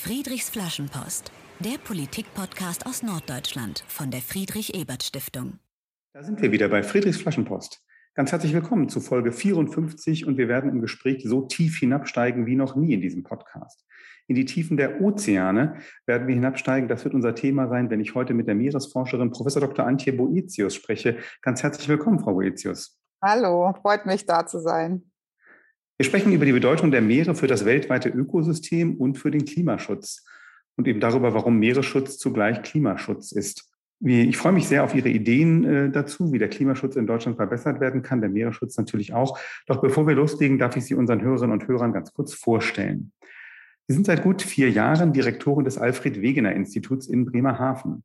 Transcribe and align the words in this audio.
Friedrichs 0.00 0.48
Flaschenpost, 0.48 1.32
der 1.58 1.76
Politik-Podcast 1.76 2.86
aus 2.86 3.02
Norddeutschland 3.02 3.82
von 3.88 4.12
der 4.12 4.20
Friedrich-Ebert-Stiftung. 4.20 5.58
Da 6.14 6.22
sind 6.22 6.40
wir 6.40 6.52
wieder 6.52 6.68
bei 6.68 6.84
Friedrichs 6.84 7.18
Flaschenpost. 7.20 7.82
Ganz 8.14 8.30
herzlich 8.30 8.54
willkommen 8.54 8.88
zu 8.88 9.00
Folge 9.00 9.32
54 9.32 10.24
und 10.24 10.38
wir 10.38 10.46
werden 10.46 10.70
im 10.70 10.80
Gespräch 10.80 11.24
so 11.26 11.42
tief 11.42 11.78
hinabsteigen 11.78 12.46
wie 12.46 12.54
noch 12.54 12.76
nie 12.76 12.94
in 12.94 13.00
diesem 13.00 13.24
Podcast. 13.24 13.84
In 14.28 14.36
die 14.36 14.44
Tiefen 14.44 14.76
der 14.76 15.00
Ozeane 15.00 15.78
werden 16.06 16.28
wir 16.28 16.34
hinabsteigen. 16.36 16.88
Das 16.88 17.02
wird 17.02 17.14
unser 17.14 17.34
Thema 17.34 17.66
sein, 17.66 17.90
wenn 17.90 18.00
ich 18.00 18.14
heute 18.14 18.34
mit 18.34 18.46
der 18.46 18.54
Meeresforscherin 18.54 19.32
Professor 19.32 19.60
Dr. 19.60 19.84
Antje 19.84 20.12
Boetius 20.12 20.76
spreche. 20.76 21.18
Ganz 21.42 21.64
herzlich 21.64 21.88
willkommen, 21.88 22.20
Frau 22.20 22.34
Boetius. 22.34 22.96
Hallo, 23.20 23.74
freut 23.82 24.06
mich 24.06 24.24
da 24.24 24.46
zu 24.46 24.60
sein. 24.60 25.07
Wir 25.98 26.04
sprechen 26.04 26.32
über 26.32 26.44
die 26.44 26.52
Bedeutung 26.52 26.92
der 26.92 27.02
Meere 27.02 27.34
für 27.34 27.48
das 27.48 27.64
weltweite 27.64 28.08
Ökosystem 28.08 28.94
und 28.94 29.18
für 29.18 29.32
den 29.32 29.44
Klimaschutz 29.44 30.24
und 30.76 30.86
eben 30.86 31.00
darüber, 31.00 31.34
warum 31.34 31.58
Meeresschutz 31.58 32.18
zugleich 32.18 32.62
Klimaschutz 32.62 33.32
ist. 33.32 33.68
Ich 34.00 34.36
freue 34.36 34.52
mich 34.52 34.68
sehr 34.68 34.84
auf 34.84 34.94
Ihre 34.94 35.08
Ideen 35.08 35.64
äh, 35.64 35.90
dazu, 35.90 36.32
wie 36.32 36.38
der 36.38 36.50
Klimaschutz 36.50 36.94
in 36.94 37.08
Deutschland 37.08 37.36
verbessert 37.36 37.80
werden 37.80 38.02
kann, 38.02 38.20
der 38.20 38.30
Meeresschutz 38.30 38.76
natürlich 38.76 39.12
auch. 39.12 39.40
Doch 39.66 39.80
bevor 39.80 40.06
wir 40.06 40.14
loslegen, 40.14 40.56
darf 40.56 40.76
ich 40.76 40.84
Sie 40.84 40.94
unseren 40.94 41.20
Hörerinnen 41.20 41.58
und 41.58 41.66
Hörern 41.66 41.92
ganz 41.92 42.14
kurz 42.14 42.32
vorstellen. 42.32 43.10
Sie 43.88 43.94
sind 43.94 44.06
seit 44.06 44.22
gut 44.22 44.40
vier 44.40 44.70
Jahren 44.70 45.12
Direktorin 45.12 45.64
des 45.64 45.78
Alfred 45.78 46.22
Wegener 46.22 46.52
Instituts 46.52 47.08
in 47.08 47.24
Bremerhaven. 47.24 48.04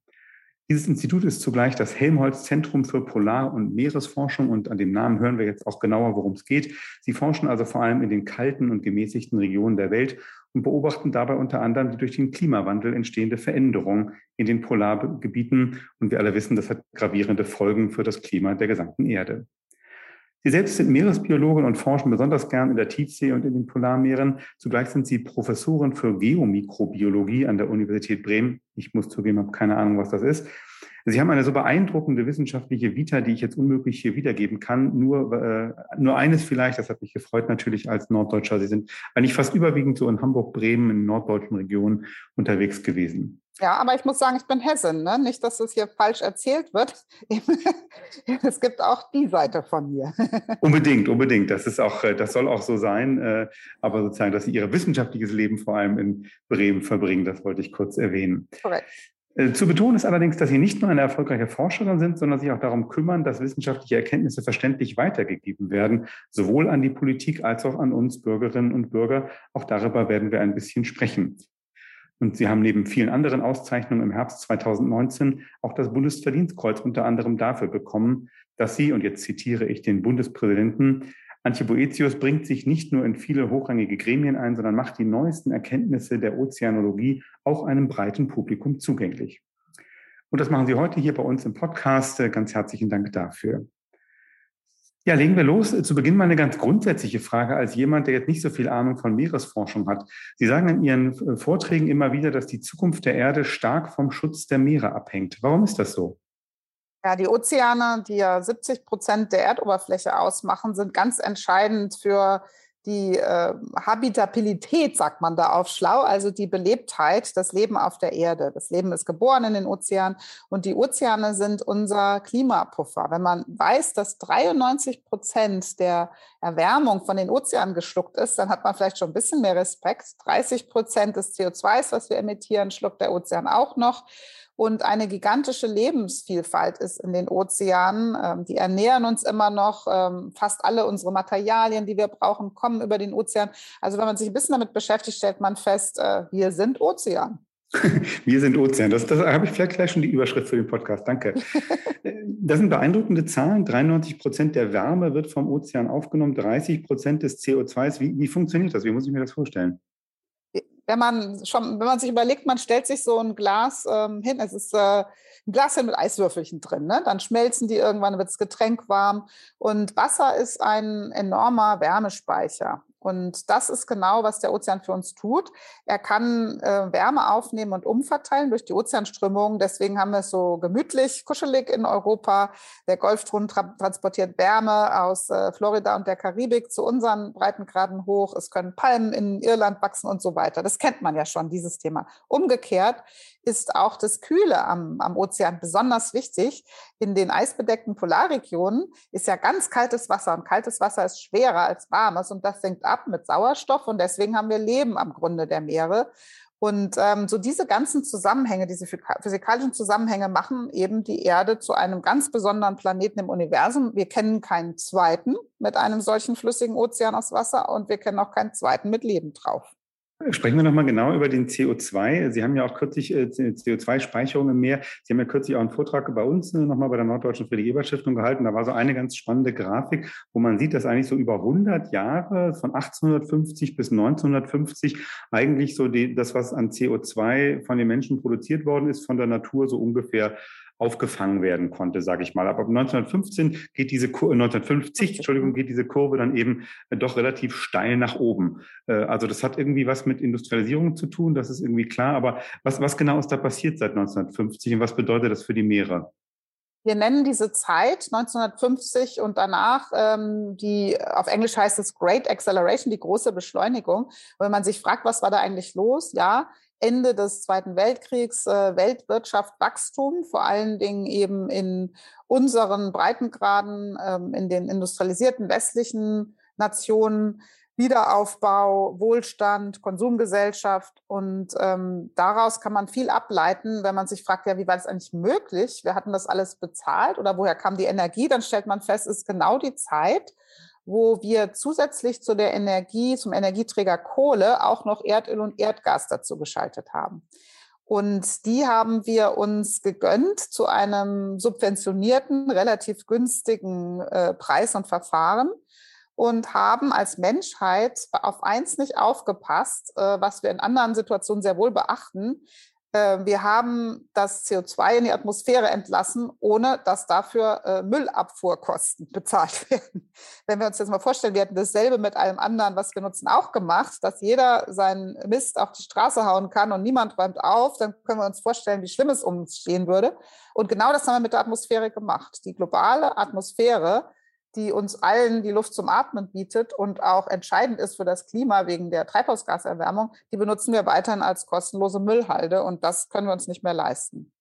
Dieses 0.69 0.87
Institut 0.87 1.25
ist 1.25 1.41
zugleich 1.41 1.75
das 1.75 1.99
Helmholtz 1.99 2.45
Zentrum 2.45 2.85
für 2.85 3.03
Polar- 3.03 3.53
und 3.53 3.75
Meeresforschung 3.75 4.49
und 4.49 4.71
an 4.71 4.77
dem 4.77 4.93
Namen 4.93 5.19
hören 5.19 5.37
wir 5.37 5.45
jetzt 5.45 5.67
auch 5.67 5.79
genauer, 5.79 6.15
worum 6.15 6.33
es 6.33 6.45
geht. 6.45 6.75
Sie 7.01 7.11
forschen 7.11 7.49
also 7.49 7.65
vor 7.65 7.83
allem 7.83 8.01
in 8.01 8.09
den 8.09 8.23
kalten 8.23 8.71
und 8.71 8.81
gemäßigten 8.81 9.37
Regionen 9.37 9.75
der 9.75 9.91
Welt 9.91 10.17
und 10.53 10.63
beobachten 10.63 11.11
dabei 11.11 11.35
unter 11.35 11.61
anderem 11.61 11.91
die 11.91 11.97
durch 11.97 12.15
den 12.15 12.31
Klimawandel 12.31 12.93
entstehende 12.93 13.37
Veränderung 13.37 14.11
in 14.37 14.45
den 14.45 14.61
Polargebieten. 14.61 15.81
Und 15.99 16.11
wir 16.11 16.19
alle 16.19 16.33
wissen, 16.33 16.55
das 16.55 16.69
hat 16.69 16.81
gravierende 16.93 17.43
Folgen 17.43 17.89
für 17.89 18.03
das 18.03 18.21
Klima 18.21 18.55
der 18.55 18.67
gesamten 18.67 19.05
Erde. 19.05 19.47
Sie 20.43 20.49
selbst 20.49 20.75
sind 20.75 20.89
Meeresbiologin 20.89 21.63
und 21.63 21.77
forschen 21.77 22.11
besonders 22.11 22.49
gern 22.49 22.69
in 22.69 22.75
der 22.75 22.89
Tiefsee 22.89 23.31
und 23.31 23.45
in 23.45 23.53
den 23.53 23.65
Polarmeeren. 23.65 24.39
Zugleich 24.57 24.89
sind 24.89 25.07
Sie 25.07 25.19
Professorin 25.19 25.93
für 25.93 26.17
Geomikrobiologie 26.19 27.47
an 27.47 27.57
der 27.57 27.69
Universität 27.69 28.23
Bremen. 28.23 28.59
Ich 28.75 28.93
muss 28.93 29.07
zugeben, 29.07 29.39
habe 29.39 29.51
keine 29.51 29.77
Ahnung, 29.77 29.97
was 29.97 30.09
das 30.09 30.21
ist. 30.21 30.47
Sie 31.05 31.19
haben 31.19 31.29
eine 31.29 31.43
so 31.43 31.51
beeindruckende 31.51 32.25
wissenschaftliche 32.25 32.95
Vita, 32.95 33.21
die 33.21 33.31
ich 33.31 33.41
jetzt 33.41 33.57
unmöglich 33.57 34.01
hier 34.01 34.15
wiedergeben 34.15 34.59
kann. 34.59 34.97
Nur, 34.97 35.33
äh, 35.33 35.73
nur 35.97 36.17
eines 36.17 36.43
vielleicht, 36.43 36.79
das 36.79 36.89
hat 36.89 37.01
mich 37.01 37.13
gefreut 37.13 37.47
natürlich 37.49 37.89
als 37.89 38.09
Norddeutscher. 38.09 38.59
Sie 38.59 38.67
sind 38.67 38.91
eigentlich 39.13 39.33
fast 39.33 39.53
überwiegend 39.53 39.97
so 39.97 40.09
in 40.09 40.21
Hamburg, 40.21 40.53
Bremen, 40.53 40.89
in 40.89 41.05
norddeutschen 41.05 41.57
Regionen 41.57 42.05
unterwegs 42.35 42.83
gewesen. 42.83 43.42
Ja, 43.61 43.73
aber 43.77 43.93
ich 43.93 44.03
muss 44.03 44.17
sagen, 44.17 44.37
ich 44.37 44.47
bin 44.47 44.59
Hessin. 44.59 45.03
Ne? 45.03 45.19
Nicht, 45.19 45.43
dass 45.43 45.59
es 45.59 45.73
hier 45.73 45.87
falsch 45.87 46.21
erzählt 46.21 46.73
wird. 46.73 46.93
es 48.43 48.59
gibt 48.59 48.81
auch 48.81 49.11
die 49.11 49.27
Seite 49.27 49.61
von 49.61 49.91
mir. 49.93 50.13
unbedingt, 50.61 51.07
unbedingt. 51.07 51.51
Das 51.51 51.67
ist 51.67 51.79
auch, 51.79 52.03
äh, 52.03 52.15
das 52.15 52.33
soll 52.33 52.47
auch 52.47 52.63
so 52.63 52.77
sein. 52.77 53.19
Äh, 53.19 53.47
aber 53.81 54.01
sozusagen, 54.01 54.31
dass 54.31 54.45
Sie 54.45 54.51
Ihr 54.51 54.71
wissenschaftliches 54.71 55.31
Leben 55.31 55.59
vor 55.59 55.77
allem 55.77 55.99
in 55.99 56.27
Bremen 56.49 56.81
verbringen, 56.81 57.25
das 57.25 57.43
wollte 57.43 57.61
ich 57.61 57.71
kurz 57.71 57.97
erwähnen. 57.97 58.47
Korrekt. 58.61 58.89
Äh, 59.35 59.53
zu 59.53 59.67
betonen 59.67 59.95
ist 59.95 60.05
allerdings, 60.05 60.37
dass 60.37 60.49
Sie 60.49 60.57
nicht 60.57 60.81
nur 60.81 60.89
eine 60.89 61.01
erfolgreiche 61.01 61.47
Forscherin 61.47 61.99
sind, 61.99 62.17
sondern 62.17 62.39
sich 62.39 62.51
auch 62.51 62.59
darum 62.59 62.89
kümmern, 62.89 63.23
dass 63.23 63.39
wissenschaftliche 63.39 63.95
Erkenntnisse 63.95 64.43
verständlich 64.43 64.97
weitergegeben 64.97 65.69
werden, 65.69 66.07
sowohl 66.29 66.69
an 66.69 66.81
die 66.81 66.89
Politik 66.89 67.43
als 67.43 67.65
auch 67.65 67.79
an 67.79 67.93
uns 67.93 68.21
Bürgerinnen 68.21 68.73
und 68.73 68.89
Bürger. 68.89 69.29
Auch 69.53 69.63
darüber 69.63 70.09
werden 70.09 70.31
wir 70.31 70.41
ein 70.41 70.53
bisschen 70.55 70.85
sprechen. 70.85 71.37
Und 72.19 72.37
Sie 72.37 72.47
haben 72.47 72.61
neben 72.61 72.85
vielen 72.85 73.09
anderen 73.09 73.41
Auszeichnungen 73.41 74.03
im 74.03 74.11
Herbst 74.11 74.41
2019 74.41 75.41
auch 75.61 75.73
das 75.73 75.91
Bundesverdienstkreuz 75.91 76.79
unter 76.79 77.05
anderem 77.05 77.37
dafür 77.37 77.67
bekommen, 77.67 78.29
dass 78.57 78.75
Sie, 78.75 78.91
und 78.93 79.03
jetzt 79.03 79.23
zitiere 79.23 79.65
ich 79.65 79.81
den 79.81 80.01
Bundespräsidenten, 80.01 81.13
Antje 81.45 81.65
Boetius 81.65 82.17
bringt 82.19 82.45
sich 82.45 82.65
nicht 82.65 82.93
nur 82.93 83.03
in 83.03 83.15
viele 83.15 83.49
hochrangige 83.49 83.97
Gremien 83.97 84.37
ein, 84.37 84.55
sondern 84.55 84.75
macht 84.75 84.97
die 84.97 85.03
neuesten 85.03 85.51
Erkenntnisse 85.51 86.17
der 86.17 86.37
Ozeanologie 86.37 87.21
auch 87.43 87.65
einem 87.65 87.89
breiten 87.89 88.29
Publikum 88.29 88.79
zugänglich. 88.79 89.41
Und 90.29 90.39
das 90.39 90.49
machen 90.49 90.67
Sie 90.67 90.75
heute 90.75 91.01
hier 91.01 91.13
bei 91.13 91.21
uns 91.21 91.45
im 91.45 91.53
Podcast. 91.53 92.17
Ganz 92.31 92.55
herzlichen 92.55 92.89
Dank 92.89 93.11
dafür. 93.11 93.67
Ja, 95.05 95.15
legen 95.15 95.35
wir 95.35 95.43
los. 95.43 95.75
Zu 95.83 95.95
Beginn 95.95 96.15
mal 96.15 96.23
eine 96.23 96.37
ganz 96.37 96.57
grundsätzliche 96.57 97.19
Frage 97.19 97.57
als 97.57 97.75
jemand, 97.75 98.07
der 98.07 98.13
jetzt 98.13 98.29
nicht 98.29 98.41
so 98.41 98.49
viel 98.49 98.69
Ahnung 98.69 98.97
von 98.97 99.13
Meeresforschung 99.15 99.89
hat. 99.89 100.09
Sie 100.37 100.47
sagen 100.47 100.69
in 100.69 100.81
Ihren 100.81 101.37
Vorträgen 101.37 101.89
immer 101.89 102.13
wieder, 102.13 102.31
dass 102.31 102.45
die 102.45 102.61
Zukunft 102.61 103.03
der 103.03 103.15
Erde 103.15 103.43
stark 103.43 103.91
vom 103.91 104.11
Schutz 104.11 104.47
der 104.47 104.59
Meere 104.59 104.93
abhängt. 104.93 105.39
Warum 105.41 105.65
ist 105.65 105.77
das 105.77 105.91
so? 105.91 106.19
Ja, 107.03 107.17
die 107.17 107.27
Ozeane, 107.27 108.01
die 108.07 108.15
ja 108.15 108.41
70 108.41 108.85
Prozent 108.85 109.33
der 109.33 109.43
Erdoberfläche 109.43 110.17
ausmachen, 110.17 110.73
sind 110.73 110.93
ganz 110.93 111.19
entscheidend 111.19 111.97
für 112.01 112.41
die 112.85 113.17
äh, 113.17 113.53
Habitabilität, 113.79 114.97
sagt 114.97 115.21
man 115.21 115.35
da 115.35 115.53
auf 115.53 115.67
schlau, 115.69 116.01
also 116.01 116.31
die 116.31 116.47
Belebtheit, 116.47 117.35
das 117.37 117.53
Leben 117.53 117.77
auf 117.77 117.97
der 117.97 118.13
Erde. 118.13 118.51
Das 118.53 118.69
Leben 118.69 118.91
ist 118.91 119.05
geboren 119.05 119.45
in 119.45 119.53
den 119.53 119.65
Ozeanen 119.65 120.17
und 120.49 120.65
die 120.65 120.75
Ozeane 120.75 121.33
sind 121.33 121.61
unser 121.61 122.19
Klimapuffer. 122.19 123.07
Wenn 123.09 123.21
man 123.21 123.45
weiß, 123.47 123.93
dass 123.93 124.17
93 124.17 125.05
Prozent 125.05 125.79
der 125.79 126.11
Erwärmung 126.41 127.05
von 127.05 127.15
den 127.15 127.29
Ozeanen 127.29 127.73
geschluckt 127.73 128.17
ist, 128.17 128.37
dann 128.37 128.49
hat 128.49 128.63
man 128.63 128.75
vielleicht 128.75 128.97
schon 128.97 129.11
ein 129.11 129.13
bisschen 129.13 129.41
mehr 129.41 129.55
Respekt. 129.55 130.15
30 130.25 130.69
Prozent 130.69 131.15
des 131.15 131.37
CO2, 131.37 131.91
was 131.91 132.09
wir 132.09 132.17
emittieren, 132.17 132.69
schluckt 132.69 132.99
der 132.99 133.13
Ozean 133.13 133.47
auch 133.47 133.77
noch 133.77 134.03
und 134.55 134.83
eine 134.83 135.07
gigantische 135.07 135.67
Lebensvielfalt 135.67 136.77
ist 136.77 136.99
in 136.99 137.13
den 137.13 137.27
Ozeanen. 137.27 138.15
Ähm, 138.21 138.45
die 138.45 138.57
ernähren 138.57 139.05
uns 139.05 139.23
immer 139.23 139.49
noch. 139.49 139.87
Ähm, 139.89 140.31
fast 140.35 140.63
alle 140.63 140.85
unsere 140.85 141.11
Materialien, 141.11 141.85
die 141.85 141.97
wir 141.97 142.07
brauchen, 142.07 142.53
kommen 142.53 142.81
über 142.81 142.97
den 142.97 143.13
Ozean. 143.13 143.49
Also 143.81 143.97
wenn 143.97 144.05
man 144.05 144.17
sich 144.17 144.27
ein 144.27 144.33
bisschen 144.33 144.53
damit 144.53 144.73
beschäftigt, 144.73 145.17
stellt 145.17 145.41
man 145.41 145.55
fest, 145.55 145.99
äh, 145.99 146.25
wir 146.31 146.51
sind 146.51 146.79
Ozean. 146.81 147.39
Wir 148.25 148.39
sind 148.39 148.55
Ozean. 148.55 148.91
Das, 148.91 149.07
das 149.07 149.19
habe 149.19 149.45
ich 149.45 149.51
vielleicht 149.51 149.71
gleich 149.71 149.91
schon 149.91 150.03
die 150.03 150.11
Überschrift 150.11 150.47
für 150.47 150.57
den 150.57 150.67
Podcast. 150.67 151.07
Danke. 151.07 151.33
Das 152.45 152.59
sind 152.59 152.69
beeindruckende 152.69 153.23
Zahlen. 153.23 153.63
93 153.63 154.19
Prozent 154.19 154.55
der 154.55 154.73
Wärme 154.73 155.13
wird 155.13 155.31
vom 155.31 155.49
Ozean 155.49 155.87
aufgenommen, 155.87 156.35
30 156.35 156.83
Prozent 156.83 157.23
des 157.23 157.41
CO2s. 157.41 158.01
Wie, 158.01 158.19
wie 158.19 158.27
funktioniert 158.27 158.73
das? 158.75 158.83
Wie 158.83 158.91
muss 158.91 159.07
ich 159.07 159.13
mir 159.13 159.21
das 159.21 159.31
vorstellen? 159.31 159.79
Wenn 160.85 160.99
man 160.99 161.45
schon, 161.45 161.79
wenn 161.79 161.87
man 161.87 161.99
sich 161.99 162.09
überlegt, 162.09 162.45
man 162.45 162.57
stellt 162.57 162.87
sich 162.87 163.03
so 163.03 163.19
ein 163.19 163.35
Glas 163.35 163.85
ähm, 163.89 164.21
hin, 164.21 164.39
es 164.39 164.53
ist 164.53 164.73
äh, 164.73 165.03
ein 165.47 165.51
Glas 165.51 165.81
mit 165.81 165.97
Eiswürfelchen 165.97 166.61
drin, 166.61 166.85
ne? 166.85 167.01
dann 167.05 167.19
schmelzen 167.19 167.67
die 167.67 167.75
irgendwann, 167.75 168.17
wird 168.17 168.29
das 168.29 168.37
Getränk 168.37 168.87
warm 168.89 169.27
und 169.57 169.95
Wasser 169.95 170.35
ist 170.35 170.61
ein 170.61 171.11
enormer 171.11 171.79
Wärmespeicher. 171.79 172.83
Und 173.03 173.49
das 173.49 173.69
ist 173.69 173.87
genau, 173.87 174.23
was 174.23 174.39
der 174.39 174.53
Ozean 174.53 174.81
für 174.81 174.93
uns 174.93 175.13
tut. 175.13 175.51
Er 175.85 175.99
kann 175.99 176.59
äh, 176.61 176.91
Wärme 176.91 177.31
aufnehmen 177.31 177.73
und 177.73 177.85
umverteilen 177.85 178.49
durch 178.49 178.65
die 178.65 178.73
Ozeanströmungen. 178.73 179.59
Deswegen 179.59 179.99
haben 179.99 180.11
wir 180.11 180.19
es 180.19 180.29
so 180.29 180.57
gemütlich, 180.57 181.25
kuschelig 181.25 181.69
in 181.69 181.85
Europa. 181.85 182.51
Der 182.87 182.97
Golfstrom 182.97 183.47
tra 183.47 183.75
transportiert 183.77 184.37
Wärme 184.37 185.01
aus 185.01 185.29
äh, 185.29 185.51
Florida 185.53 185.95
und 185.95 186.07
der 186.07 186.15
Karibik 186.15 186.71
zu 186.71 186.83
unseren 186.83 187.33
Breitengraden 187.33 188.05
hoch. 188.05 188.35
Es 188.35 188.49
können 188.49 188.75
Palmen 188.75 189.13
in 189.13 189.41
Irland 189.41 189.81
wachsen 189.81 190.07
und 190.07 190.21
so 190.21 190.35
weiter. 190.35 190.63
Das 190.63 190.77
kennt 190.77 191.01
man 191.01 191.15
ja 191.15 191.25
schon, 191.25 191.49
dieses 191.49 191.77
Thema. 191.77 192.07
Umgekehrt 192.27 193.03
ist 193.45 193.75
auch 193.75 193.97
das 193.97 194.21
Kühle 194.21 194.65
am, 194.65 194.99
am 194.99 195.17
Ozean 195.17 195.59
besonders 195.59 196.13
wichtig. 196.13 196.63
In 196.99 197.15
den 197.15 197.29
eisbedeckten 197.29 197.95
Polarregionen 197.95 198.91
ist 199.11 199.27
ja 199.27 199.35
ganz 199.35 199.69
kaltes 199.69 200.09
Wasser 200.09 200.33
und 200.33 200.45
kaltes 200.45 200.79
Wasser 200.79 201.05
ist 201.05 201.21
schwerer 201.21 201.67
als 201.67 201.89
warmes 201.91 202.31
und 202.31 202.45
das 202.45 202.61
senkt 202.61 202.85
ab 202.85 202.92
mit 203.07 203.25
Sauerstoff 203.25 203.87
und 203.87 203.99
deswegen 203.99 204.35
haben 204.35 204.49
wir 204.49 204.57
Leben 204.57 204.97
am 204.97 205.13
Grunde 205.13 205.47
der 205.47 205.61
Meere. 205.61 206.11
Und 206.59 206.95
ähm, 206.97 207.27
so 207.27 207.37
diese 207.37 207.65
ganzen 207.65 208.05
Zusammenhänge, 208.05 208.67
diese 208.67 208.85
physikalischen 208.85 209.73
Zusammenhänge 209.73 210.29
machen 210.29 210.69
eben 210.71 211.03
die 211.03 211.23
Erde 211.23 211.59
zu 211.59 211.73
einem 211.73 212.01
ganz 212.01 212.31
besonderen 212.31 212.77
Planeten 212.77 213.19
im 213.19 213.27
Universum. 213.27 213.93
Wir 213.95 214.07
kennen 214.07 214.39
keinen 214.39 214.77
zweiten 214.77 215.35
mit 215.59 215.75
einem 215.75 215.99
solchen 215.99 216.37
flüssigen 216.37 216.77
Ozean 216.77 217.15
aus 217.15 217.33
Wasser 217.33 217.67
und 217.67 217.89
wir 217.89 217.97
kennen 217.97 218.17
auch 218.17 218.31
keinen 218.31 218.53
zweiten 218.53 218.89
mit 218.89 219.03
Leben 219.03 219.33
drauf. 219.33 219.75
Sprechen 220.31 220.55
wir 220.55 220.63
nochmal 220.63 220.85
genau 220.85 221.13
über 221.13 221.27
den 221.27 221.47
CO2. 221.47 222.31
Sie 222.31 222.43
haben 222.43 222.55
ja 222.55 222.63
auch 222.63 222.75
kürzlich 222.75 223.13
äh, 223.13 223.23
CO2-Speicherung 223.23 224.49
im 224.49 224.59
Meer. 224.59 224.81
Sie 225.03 225.13
haben 225.13 225.19
ja 225.19 225.25
kürzlich 225.25 225.55
auch 225.57 225.61
einen 225.61 225.71
Vortrag 225.71 226.13
bei 226.15 226.23
uns 226.23 226.53
äh, 226.53 226.59
nochmal 226.59 226.89
bei 226.89 226.95
der 226.95 227.05
Norddeutschen 227.05 227.47
Friedrich-Ebert-Stiftung 227.47 228.15
gehalten. 228.15 228.43
Da 228.45 228.53
war 228.53 228.63
so 228.63 228.71
eine 228.71 228.93
ganz 228.93 229.15
spannende 229.15 229.53
Grafik, 229.53 230.11
wo 230.31 230.39
man 230.39 230.59
sieht, 230.59 230.73
dass 230.73 230.85
eigentlich 230.85 231.07
so 231.07 231.15
über 231.15 231.35
100 231.35 231.91
Jahre 231.91 232.53
von 232.53 232.73
1850 232.73 233.75
bis 233.75 233.91
1950 233.91 234.97
eigentlich 235.31 235.75
so 235.75 235.87
die, 235.87 236.15
das, 236.15 236.33
was 236.33 236.53
an 236.53 236.69
CO2 236.69 237.65
von 237.65 237.77
den 237.77 237.87
Menschen 237.87 238.21
produziert 238.21 238.65
worden 238.65 238.89
ist, 238.89 239.05
von 239.05 239.17
der 239.17 239.27
Natur 239.27 239.67
so 239.67 239.77
ungefähr 239.77 240.37
aufgefangen 240.83 241.41
werden 241.41 241.69
konnte, 241.69 242.01
sage 242.01 242.23
ich 242.23 242.35
mal. 242.35 242.47
Aber 242.47 242.63
1915 242.63 243.69
geht 243.73 243.89
diese 243.89 244.11
Kur 244.11 244.33
1950, 244.33 245.15
Entschuldigung, 245.17 245.53
geht 245.53 245.69
diese 245.69 245.85
Kurve 245.85 246.17
dann 246.17 246.35
eben 246.35 246.67
äh, 246.89 246.97
doch 246.97 247.15
relativ 247.15 247.55
steil 247.55 247.95
nach 247.95 248.19
oben. 248.19 248.61
Äh, 248.87 248.93
also 248.93 249.25
das 249.25 249.43
hat 249.43 249.57
irgendwie 249.57 249.87
was 249.87 250.05
mit 250.05 250.19
Industrialisierung 250.19 250.97
zu 250.97 251.07
tun, 251.07 251.33
das 251.33 251.49
ist 251.49 251.61
irgendwie 251.61 251.87
klar. 251.87 252.15
Aber 252.15 252.41
was, 252.63 252.81
was 252.81 252.97
genau 252.97 253.17
ist 253.17 253.29
da 253.29 253.37
passiert 253.37 253.79
seit 253.79 253.91
1950 253.91 254.73
und 254.73 254.79
was 254.81 254.95
bedeutet 254.95 255.31
das 255.31 255.43
für 255.43 255.53
die 255.53 255.63
Meere? 255.63 256.11
Wir 256.85 256.95
nennen 256.95 257.23
diese 257.23 257.53
Zeit 257.53 258.09
1950 258.11 259.21
und 259.21 259.37
danach 259.37 259.89
ähm, 259.95 260.57
die, 260.57 260.97
auf 261.01 261.27
Englisch 261.27 261.55
heißt 261.55 261.79
es 261.79 261.95
Great 261.95 262.29
Acceleration, 262.29 262.91
die 262.91 262.99
große 262.99 263.31
Beschleunigung. 263.31 264.05
Und 264.05 264.39
wenn 264.39 264.51
man 264.51 264.65
sich 264.65 264.81
fragt, 264.81 265.05
was 265.05 265.21
war 265.21 265.31
da 265.31 265.37
eigentlich 265.37 265.75
los? 265.75 266.11
Ja, 266.11 266.49
Ende 266.83 267.15
des 267.15 267.43
Zweiten 267.43 267.77
Weltkriegs 267.77 268.45
äh, 268.45 268.75
Weltwirtschaft 268.75 269.53
Wachstum, 269.59 270.25
vor 270.25 270.43
allen 270.43 270.79
Dingen 270.79 271.05
eben 271.05 271.49
in 271.49 271.95
unseren 272.27 272.91
Breitengraden, 272.91 273.97
ähm, 274.05 274.33
in 274.33 274.49
den 274.49 274.67
industrialisierten 274.67 275.47
westlichen 275.47 276.37
Nationen. 276.57 277.41
Wiederaufbau, 277.75 278.99
Wohlstand, 278.99 279.81
Konsumgesellschaft. 279.81 281.01
Und 281.07 281.53
ähm, 281.59 282.11
daraus 282.15 282.61
kann 282.61 282.71
man 282.71 282.87
viel 282.87 283.09
ableiten, 283.09 283.83
wenn 283.83 283.95
man 283.95 284.05
sich 284.05 284.23
fragt, 284.23 284.45
ja, 284.45 284.57
wie 284.57 284.67
war 284.67 284.75
das 284.75 284.85
eigentlich 284.85 285.13
möglich? 285.13 285.81
Wir 285.83 285.95
hatten 285.95 286.13
das 286.13 286.27
alles 286.27 286.55
bezahlt 286.55 287.17
oder 287.17 287.35
woher 287.35 287.55
kam 287.55 287.75
die 287.75 287.85
Energie? 287.85 288.27
Dann 288.27 288.43
stellt 288.43 288.67
man 288.67 288.81
fest, 288.81 289.07
es 289.07 289.17
ist 289.17 289.27
genau 289.27 289.57
die 289.57 289.73
Zeit, 289.73 290.35
wo 290.85 291.21
wir 291.21 291.53
zusätzlich 291.53 292.21
zu 292.21 292.35
der 292.35 292.53
Energie, 292.53 293.15
zum 293.17 293.33
Energieträger 293.33 293.97
Kohle 293.97 294.63
auch 294.63 294.85
noch 294.85 295.03
Erdöl 295.03 295.39
und 295.39 295.59
Erdgas 295.59 296.07
dazu 296.07 296.37
geschaltet 296.37 296.93
haben. 296.93 297.27
Und 297.85 298.45
die 298.45 298.65
haben 298.65 299.05
wir 299.05 299.37
uns 299.37 299.81
gegönnt 299.81 300.39
zu 300.39 300.65
einem 300.65 301.39
subventionierten, 301.39 302.49
relativ 302.49 303.05
günstigen 303.05 304.01
äh, 304.01 304.33
Preis 304.33 304.73
und 304.75 304.87
Verfahren 304.87 305.51
und 306.15 306.53
haben 306.53 306.93
als 306.93 307.17
Menschheit 307.17 307.99
auf 308.11 308.43
eins 308.43 308.77
nicht 308.77 308.97
aufgepasst, 308.97 309.93
äh, 309.95 310.21
was 310.21 310.43
wir 310.43 310.51
in 310.51 310.59
anderen 310.59 310.95
Situationen 310.95 311.41
sehr 311.41 311.57
wohl 311.57 311.71
beachten. 311.71 312.45
Äh, 312.93 313.25
wir 313.25 313.41
haben 313.41 314.07
das 314.13 314.45
CO2 314.45 314.97
in 314.97 315.03
die 315.05 315.11
Atmosphäre 315.11 315.67
entlassen, 315.69 316.31
ohne 316.39 316.79
dass 316.85 317.07
dafür 317.07 317.61
äh, 317.65 317.81
Müllabfuhrkosten 317.81 319.09
bezahlt 319.11 319.69
werden. 319.69 320.11
Wenn 320.45 320.59
wir 320.59 320.67
uns 320.67 320.77
jetzt 320.77 320.89
mal 320.89 320.99
vorstellen, 320.99 321.33
wir 321.33 321.41
hätten 321.41 321.55
dasselbe 321.55 321.97
mit 321.97 322.15
allem 322.15 322.37
anderen, 322.39 322.75
was 322.75 322.93
wir 322.93 323.01
nutzen, 323.01 323.27
auch 323.27 323.51
gemacht, 323.51 323.97
dass 324.01 324.21
jeder 324.21 324.65
seinen 324.71 325.17
Mist 325.27 325.59
auf 325.59 325.71
die 325.71 325.83
Straße 325.83 326.23
hauen 326.25 326.51
kann 326.51 326.71
und 326.71 326.83
niemand 326.83 327.17
räumt 327.17 327.43
auf, 327.43 327.77
dann 327.77 327.95
können 328.05 328.19
wir 328.19 328.27
uns 328.27 328.41
vorstellen, 328.41 328.83
wie 328.83 328.87
schlimm 328.87 329.09
es 329.09 329.23
um 329.23 329.39
uns 329.39 329.57
stehen 329.57 329.87
würde. 329.87 330.15
Und 330.53 330.69
genau 330.69 330.93
das 330.93 331.07
haben 331.07 331.15
wir 331.15 331.21
mit 331.21 331.33
der 331.33 331.39
Atmosphäre 331.39 331.89
gemacht. 331.89 332.45
Die 332.45 332.53
globale 332.53 333.17
Atmosphäre 333.17 334.05
die 334.55 334.71
uns 334.71 335.01
allen 335.01 335.43
die 335.43 335.51
Luft 335.51 335.73
zum 335.73 335.87
Atmen 335.89 336.31
bietet 336.31 336.73
und 336.73 337.01
auch 337.01 337.27
entscheidend 337.27 337.79
ist 337.79 337.95
für 337.95 338.05
das 338.05 338.27
Klima 338.27 338.67
wegen 338.67 338.91
der 338.91 339.05
Treibhausgaserwärmung, 339.05 340.11
die 340.31 340.37
benutzen 340.37 340.73
wir 340.73 340.85
weiterhin 340.85 341.21
als 341.21 341.45
kostenlose 341.45 341.99
Müllhalde 341.99 342.63
und 342.63 342.83
das 342.83 343.09
können 343.09 343.27
wir 343.27 343.33
uns 343.33 343.47
nicht 343.47 343.63
mehr 343.63 343.73
leisten. 343.73 344.32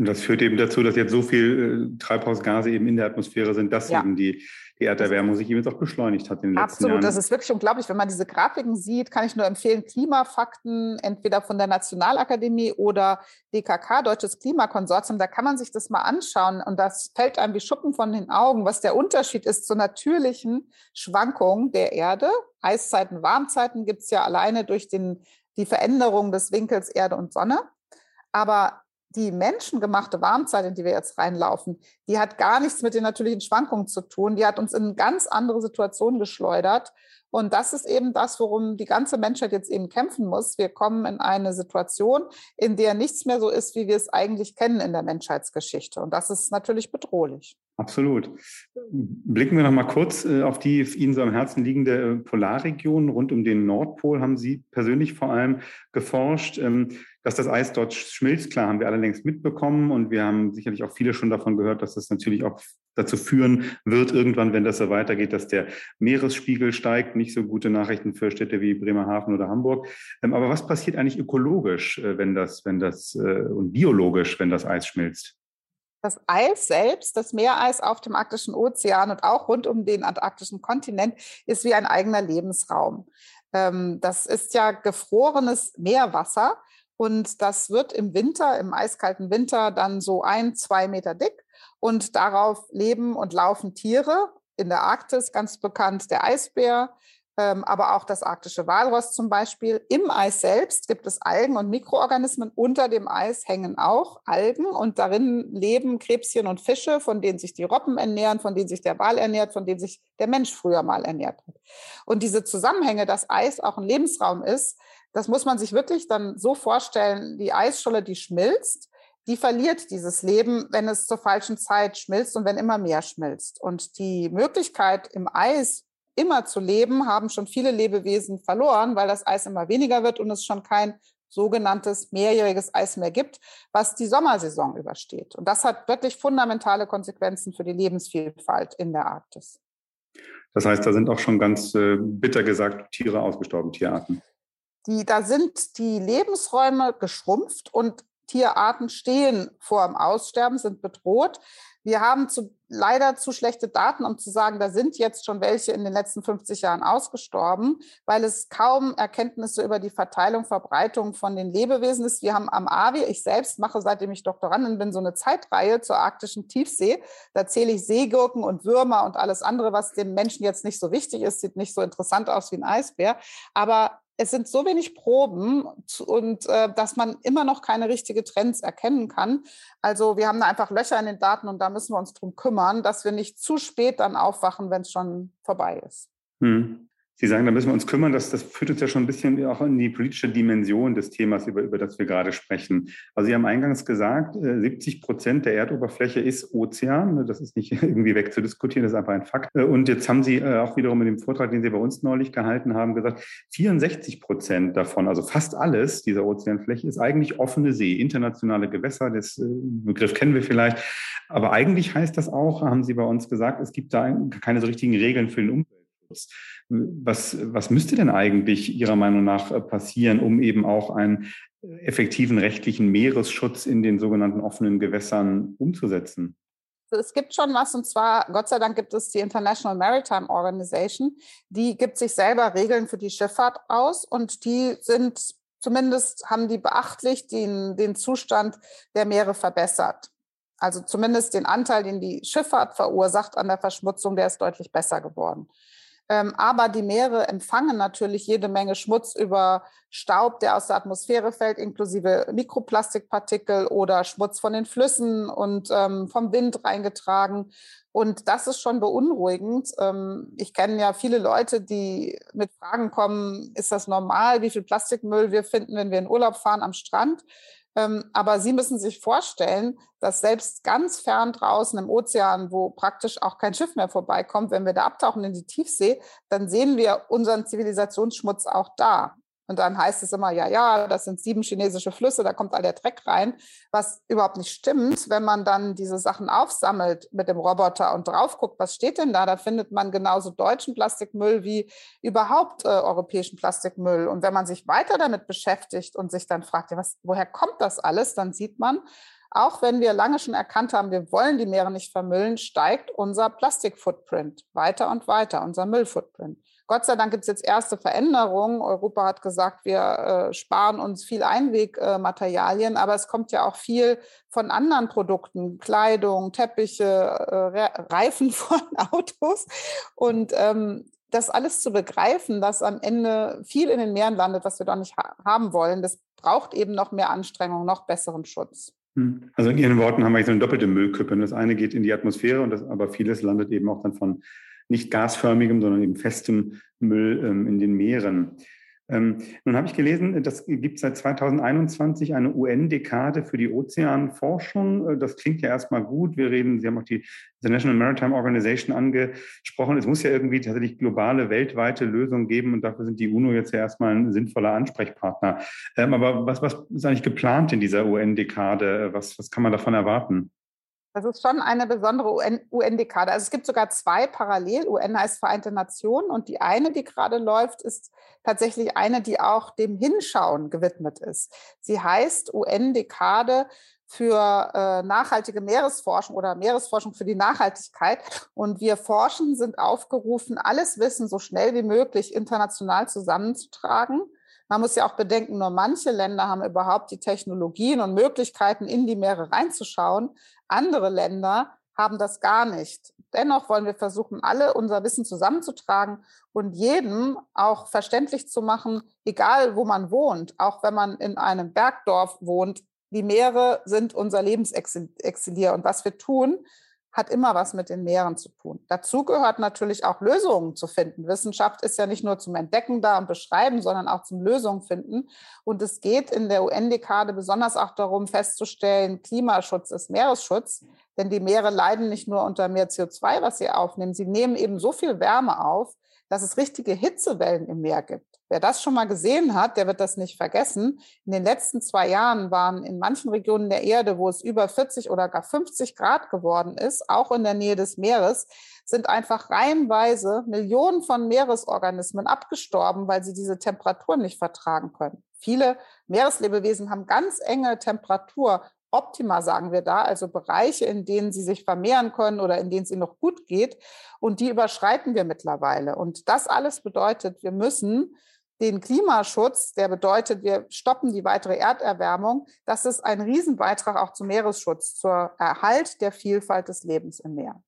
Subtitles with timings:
[0.00, 3.52] Und das führt eben dazu, dass jetzt so viel äh, Treibhausgase eben in der Atmosphäre
[3.52, 4.00] sind, dass ja.
[4.00, 4.42] eben die,
[4.78, 7.02] die Erderwärmung sich eben jetzt auch beschleunigt hat in den letzten Absolut, Jahren.
[7.02, 7.86] das ist wirklich unglaublich.
[7.86, 13.20] Wenn man diese Grafiken sieht, kann ich nur empfehlen, Klimafakten, entweder von der Nationalakademie oder
[13.52, 17.60] DKK, Deutsches Klimakonsortium, da kann man sich das mal anschauen und das fällt einem wie
[17.60, 22.30] Schuppen von den Augen, was der Unterschied ist zur natürlichen Schwankung der Erde.
[22.62, 25.22] Eiszeiten, Warmzeiten gibt es ja alleine durch den,
[25.58, 27.60] die Veränderung des Winkels Erde und Sonne.
[28.32, 33.02] Aber die menschengemachte Warmzeit, in die wir jetzt reinlaufen, die hat gar nichts mit den
[33.02, 34.36] natürlichen Schwankungen zu tun.
[34.36, 36.92] Die hat uns in ganz andere Situationen geschleudert.
[37.30, 40.58] Und das ist eben das, worum die ganze Menschheit jetzt eben kämpfen muss.
[40.58, 42.22] Wir kommen in eine Situation,
[42.56, 46.00] in der nichts mehr so ist, wie wir es eigentlich kennen in der Menschheitsgeschichte.
[46.00, 47.56] Und das ist natürlich bedrohlich.
[47.76, 48.30] Absolut.
[48.90, 53.08] Blicken wir noch mal kurz äh, auf die Ihnen so am Herzen liegende äh, Polarregion
[53.08, 54.20] rund um den Nordpol.
[54.20, 55.60] Haben Sie persönlich vor allem
[55.92, 56.58] geforscht?
[56.58, 56.88] Ähm,
[57.22, 60.82] dass das Eis dort schmilzt, klar, haben wir alle längst mitbekommen und wir haben sicherlich
[60.82, 62.60] auch viele schon davon gehört, dass das natürlich auch
[62.94, 65.66] dazu führen wird, irgendwann, wenn das so weitergeht, dass der
[65.98, 67.16] Meeresspiegel steigt.
[67.16, 69.88] Nicht so gute Nachrichten für Städte wie Bremerhaven oder Hamburg.
[70.22, 74.64] Ähm, aber was passiert eigentlich ökologisch, äh, wenn das, wenn das und biologisch, wenn das
[74.64, 75.36] Eis schmilzt?
[76.02, 80.62] Das Eis selbst, das Meereis auf dem arktischen Ozean und auch rund um den antarktischen
[80.62, 81.14] Kontinent,
[81.46, 83.06] ist wie ein eigener Lebensraum.
[83.52, 86.56] Ähm, das ist ja gefrorenes Meerwasser
[86.96, 91.44] und das wird im Winter, im eiskalten Winter, dann so ein, zwei Meter dick.
[91.80, 94.32] Und darauf leben und laufen Tiere.
[94.56, 96.90] In der Arktis ganz bekannt der Eisbär,
[97.40, 99.84] ähm, aber auch das arktische Walross zum Beispiel.
[99.88, 102.52] Im Eis selbst gibt es Algen und Mikroorganismen.
[102.54, 107.54] Unter dem Eis hängen auch Algen und darin leben Krebschen und Fische, von denen sich
[107.54, 110.82] die Robben ernähren, von denen sich der Wal ernährt, von denen sich der Mensch früher
[110.82, 111.54] mal ernährt hat.
[112.04, 114.78] Und diese Zusammenhänge, dass Eis auch ein Lebensraum ist,
[115.12, 118.89] das muss man sich wirklich dann so vorstellen, die Eisscholle, die schmilzt,
[119.26, 123.60] die verliert dieses Leben, wenn es zur falschen Zeit schmilzt und wenn immer mehr schmilzt.
[123.60, 125.84] Und die Möglichkeit im Eis
[126.16, 130.30] immer zu leben, haben schon viele Lebewesen verloren, weil das Eis immer weniger wird und
[130.30, 130.98] es schon kein
[131.28, 133.38] sogenanntes mehrjähriges Eis mehr gibt,
[133.72, 135.36] was die Sommersaison übersteht.
[135.36, 139.60] Und das hat wirklich fundamentale Konsequenzen für die Lebensvielfalt in der Arktis.
[140.52, 144.20] Das heißt, da sind auch schon ganz äh, bitter gesagt Tiere ausgestorben, Tierarten.
[144.86, 151.40] Die, da sind die Lebensräume geschrumpft und Tierarten stehen vor dem Aussterben, sind bedroht.
[151.82, 155.72] Wir haben zu, leider zu schlechte Daten, um zu sagen, da sind jetzt schon welche
[155.72, 161.34] in den letzten 50 Jahren ausgestorben, weil es kaum Erkenntnisse über die Verteilung, Verbreitung von
[161.34, 162.22] den Lebewesen ist.
[162.22, 165.96] Wir haben am AWI, ich selbst mache, seitdem ich Doktorandin bin, so eine Zeitreihe zur
[165.96, 167.02] arktischen Tiefsee.
[167.32, 170.92] Da zähle ich Seegurken und Würmer und alles andere, was dem Menschen jetzt nicht so
[170.92, 173.16] wichtig ist, sieht nicht so interessant aus wie ein Eisbär.
[173.54, 175.66] Aber es sind so wenig Proben
[176.06, 179.44] und äh, dass man immer noch keine richtigen Trends erkennen kann.
[179.80, 182.36] Also wir haben da einfach Löcher in den Daten und da müssen wir uns drum
[182.36, 186.10] kümmern, dass wir nicht zu spät dann aufwachen, wenn es schon vorbei ist.
[186.42, 186.89] Hm.
[187.20, 188.12] Sie sagen, da müssen wir uns kümmern.
[188.12, 191.46] Das, das führt uns ja schon ein bisschen auch in die politische Dimension des Themas,
[191.46, 192.88] über, über das wir gerade sprechen.
[193.14, 197.26] Also Sie haben eingangs gesagt, 70 äh, Prozent der Erdoberfläche ist Ozean.
[197.26, 199.54] Das ist nicht irgendwie wegzudiskutieren, das ist einfach ein Fakt.
[199.54, 202.02] Äh, und jetzt haben Sie äh, auch wiederum in dem Vortrag, den Sie bei uns
[202.02, 207.74] neulich gehalten haben, gesagt, 64 Prozent davon, also fast alles dieser Ozeanfläche, ist eigentlich offene
[207.74, 209.10] See, internationale Gewässer.
[209.10, 210.78] Das Begriff kennen wir vielleicht.
[211.28, 214.10] Aber eigentlich heißt das auch, haben Sie bei uns gesagt, es gibt da
[214.40, 215.50] keine so richtigen Regeln für den
[216.10, 216.28] Umweltschutz.
[216.68, 222.38] Was, was müsste denn eigentlich Ihrer Meinung nach äh, passieren, um eben auch einen effektiven
[222.38, 226.36] rechtlichen Meeresschutz in den sogenannten offenen Gewässern umzusetzen?
[226.92, 231.16] es gibt schon was, und zwar, Gott sei Dank gibt es die International Maritime Organization,
[231.48, 235.20] die gibt sich selber Regeln für die Schifffahrt aus und die sind
[235.60, 238.58] zumindest, haben die beachtlich den, den Zustand
[238.96, 240.10] der Meere verbessert.
[240.58, 245.00] Also zumindest den Anteil, den die Schifffahrt verursacht an der Verschmutzung, der ist deutlich besser
[245.00, 245.48] geworden.
[246.10, 251.30] Ähm, aber die Meere empfangen natürlich jede Menge Schmutz über Staub, der aus der Atmosphäre
[251.30, 257.52] fällt, inklusive Mikroplastikpartikel oder Schmutz von den Flüssen und ähm, vom Wind reingetragen.
[257.92, 259.70] Und das ist schon beunruhigend.
[259.78, 264.62] Ähm, ich kenne ja viele Leute, die mit Fragen kommen, ist das normal, wie viel
[264.62, 267.22] Plastikmüll wir finden, wenn wir in Urlaub fahren am Strand?
[267.76, 273.22] Ähm, aber Sie müssen sich vorstellen, dass selbst ganz fern draußen im Ozean, wo praktisch
[273.22, 277.06] auch kein Schiff mehr vorbeikommt, wenn wir da abtauchen in die Tiefsee, dann sehen wir
[277.08, 279.14] unseren Zivilisationsschmutz auch da.
[279.50, 282.62] Und dann heißt es immer, ja, ja, das sind sieben chinesische Flüsse, da kommt all
[282.62, 283.34] der Dreck rein,
[283.72, 285.10] was überhaupt nicht stimmt.
[285.10, 289.12] Wenn man dann diese Sachen aufsammelt mit dem Roboter und drauf guckt, was steht denn
[289.12, 291.68] da, da findet man genauso deutschen Plastikmüll wie
[292.00, 294.06] überhaupt äh, europäischen Plastikmüll.
[294.06, 297.56] Und wenn man sich weiter damit beschäftigt und sich dann fragt, ja, was, woher kommt
[297.58, 298.78] das alles, dann sieht man,
[299.32, 303.30] auch wenn wir lange schon erkannt haben, wir wollen die Meere nicht vermüllen, steigt unser
[303.30, 306.38] Plastikfootprint weiter und weiter, unser Müllfootprint.
[306.70, 308.60] Gott sei Dank gibt es jetzt erste Veränderungen.
[308.60, 313.56] Europa hat gesagt, wir äh, sparen uns viel Einwegmaterialien, äh, aber es kommt ja auch
[313.56, 313.98] viel
[314.28, 318.60] von anderen Produkten, Kleidung, Teppiche, äh, Reifen von
[318.92, 319.48] Autos.
[319.96, 324.60] Und ähm, das alles zu begreifen, dass am Ende viel in den Meeren landet, was
[324.60, 328.72] wir doch nicht ha haben wollen, das braucht eben noch mehr Anstrengung, noch besseren Schutz.
[328.94, 329.32] Hm.
[329.34, 331.16] Also in Ihren Worten haben wir jetzt eine doppelte Müllkippe.
[331.16, 334.22] Das eine geht in die Atmosphäre, und das, aber vieles landet eben auch dann von
[334.70, 338.36] nicht gasförmigem, sondern eben festem Müll ähm, in den Meeren.
[338.90, 344.90] Ähm, nun habe ich gelesen, das gibt seit 2021 eine UN-Dekade für die Ozeanforschung.
[344.90, 346.16] Äh, das klingt ja erstmal gut.
[346.16, 347.04] Wir reden, Sie haben auch die
[347.40, 349.78] International Maritime Organization angesprochen.
[349.78, 353.52] Es muss ja irgendwie tatsächlich globale, weltweite Lösungen geben und dafür sind die UNO jetzt
[353.52, 355.38] ja erstmal ein sinnvoller Ansprechpartner.
[355.76, 358.92] Ähm, aber was, was ist eigentlich geplant in dieser UN-Dekade?
[358.92, 360.30] Was, was kann man davon erwarten?
[360.92, 362.12] Das ist schon eine besondere
[362.50, 363.12] UN-Dekade.
[363.12, 364.66] Also es gibt sogar zwei parallel.
[364.66, 367.92] UN heißt Vereinte Nationen und die eine, die gerade läuft, ist
[368.24, 371.32] tatsächlich eine, die auch dem Hinschauen gewidmet ist.
[371.60, 373.46] Sie heißt UN-Dekade
[373.86, 378.00] für äh, nachhaltige Meeresforschung oder Meeresforschung für die Nachhaltigkeit.
[378.34, 384.02] Und wir Forschen sind aufgerufen, alles Wissen so schnell wie möglich international zusammenzutragen.
[384.50, 388.84] Man muss ja auch bedenken, nur manche Länder haben überhaupt die Technologien und Möglichkeiten, in
[388.84, 390.10] die Meere reinzuschauen.
[390.48, 392.92] Andere Länder haben das gar nicht.
[393.14, 399.54] Dennoch wollen wir versuchen, alle unser Wissen zusammenzutragen und jedem auch verständlich zu machen, egal
[399.54, 405.54] wo man wohnt, auch wenn man in einem Bergdorf wohnt, die Meere sind unser Lebensexilier
[405.54, 406.44] und was wir tun,
[406.92, 408.58] hat immer was mit den Meeren zu tun.
[408.68, 411.06] Dazu gehört natürlich auch Lösungen zu finden.
[411.06, 415.08] Wissenschaft ist ja nicht nur zum Entdecken da und Beschreiben, sondern auch zum Lösungen finden.
[415.44, 420.64] Und es geht in der UN-Dekade besonders auch darum festzustellen, Klimaschutz ist Meeresschutz.
[420.96, 423.94] Denn die Meere leiden nicht nur unter mehr CO2, was sie aufnehmen.
[423.94, 425.76] Sie nehmen eben so viel Wärme auf,
[426.08, 428.09] dass es richtige Hitzewellen im Meer gibt.
[428.30, 430.80] Wer das schon mal gesehen hat, der wird das nicht vergessen.
[431.04, 434.88] In den letzten zwei Jahren waren in manchen Regionen der Erde, wo es über 40
[434.88, 438.28] oder gar 50 Grad geworden ist, auch in der Nähe des Meeres,
[438.64, 445.02] sind einfach reihenweise Millionen von Meeresorganismen abgestorben, weil sie diese Temperaturen nicht vertragen können.
[445.18, 445.58] Viele
[445.88, 451.44] Meereslebewesen haben ganz enge Temperatur Optima sagen wir da, also Bereiche, in denen sie sich
[451.44, 453.56] vermehren können oder in denen es ihnen noch gut geht.
[453.98, 455.74] Und die überschreiten wir mittlerweile.
[455.74, 457.96] Und das alles bedeutet, wir müssen
[458.40, 462.26] den Klimaschutz, der bedeutet, wir stoppen die weitere Erderwärmung.
[462.46, 467.42] Das ist ein Riesenbeitrag auch zum Meeresschutz, zur Erhalt der Vielfalt des Lebens im Meer.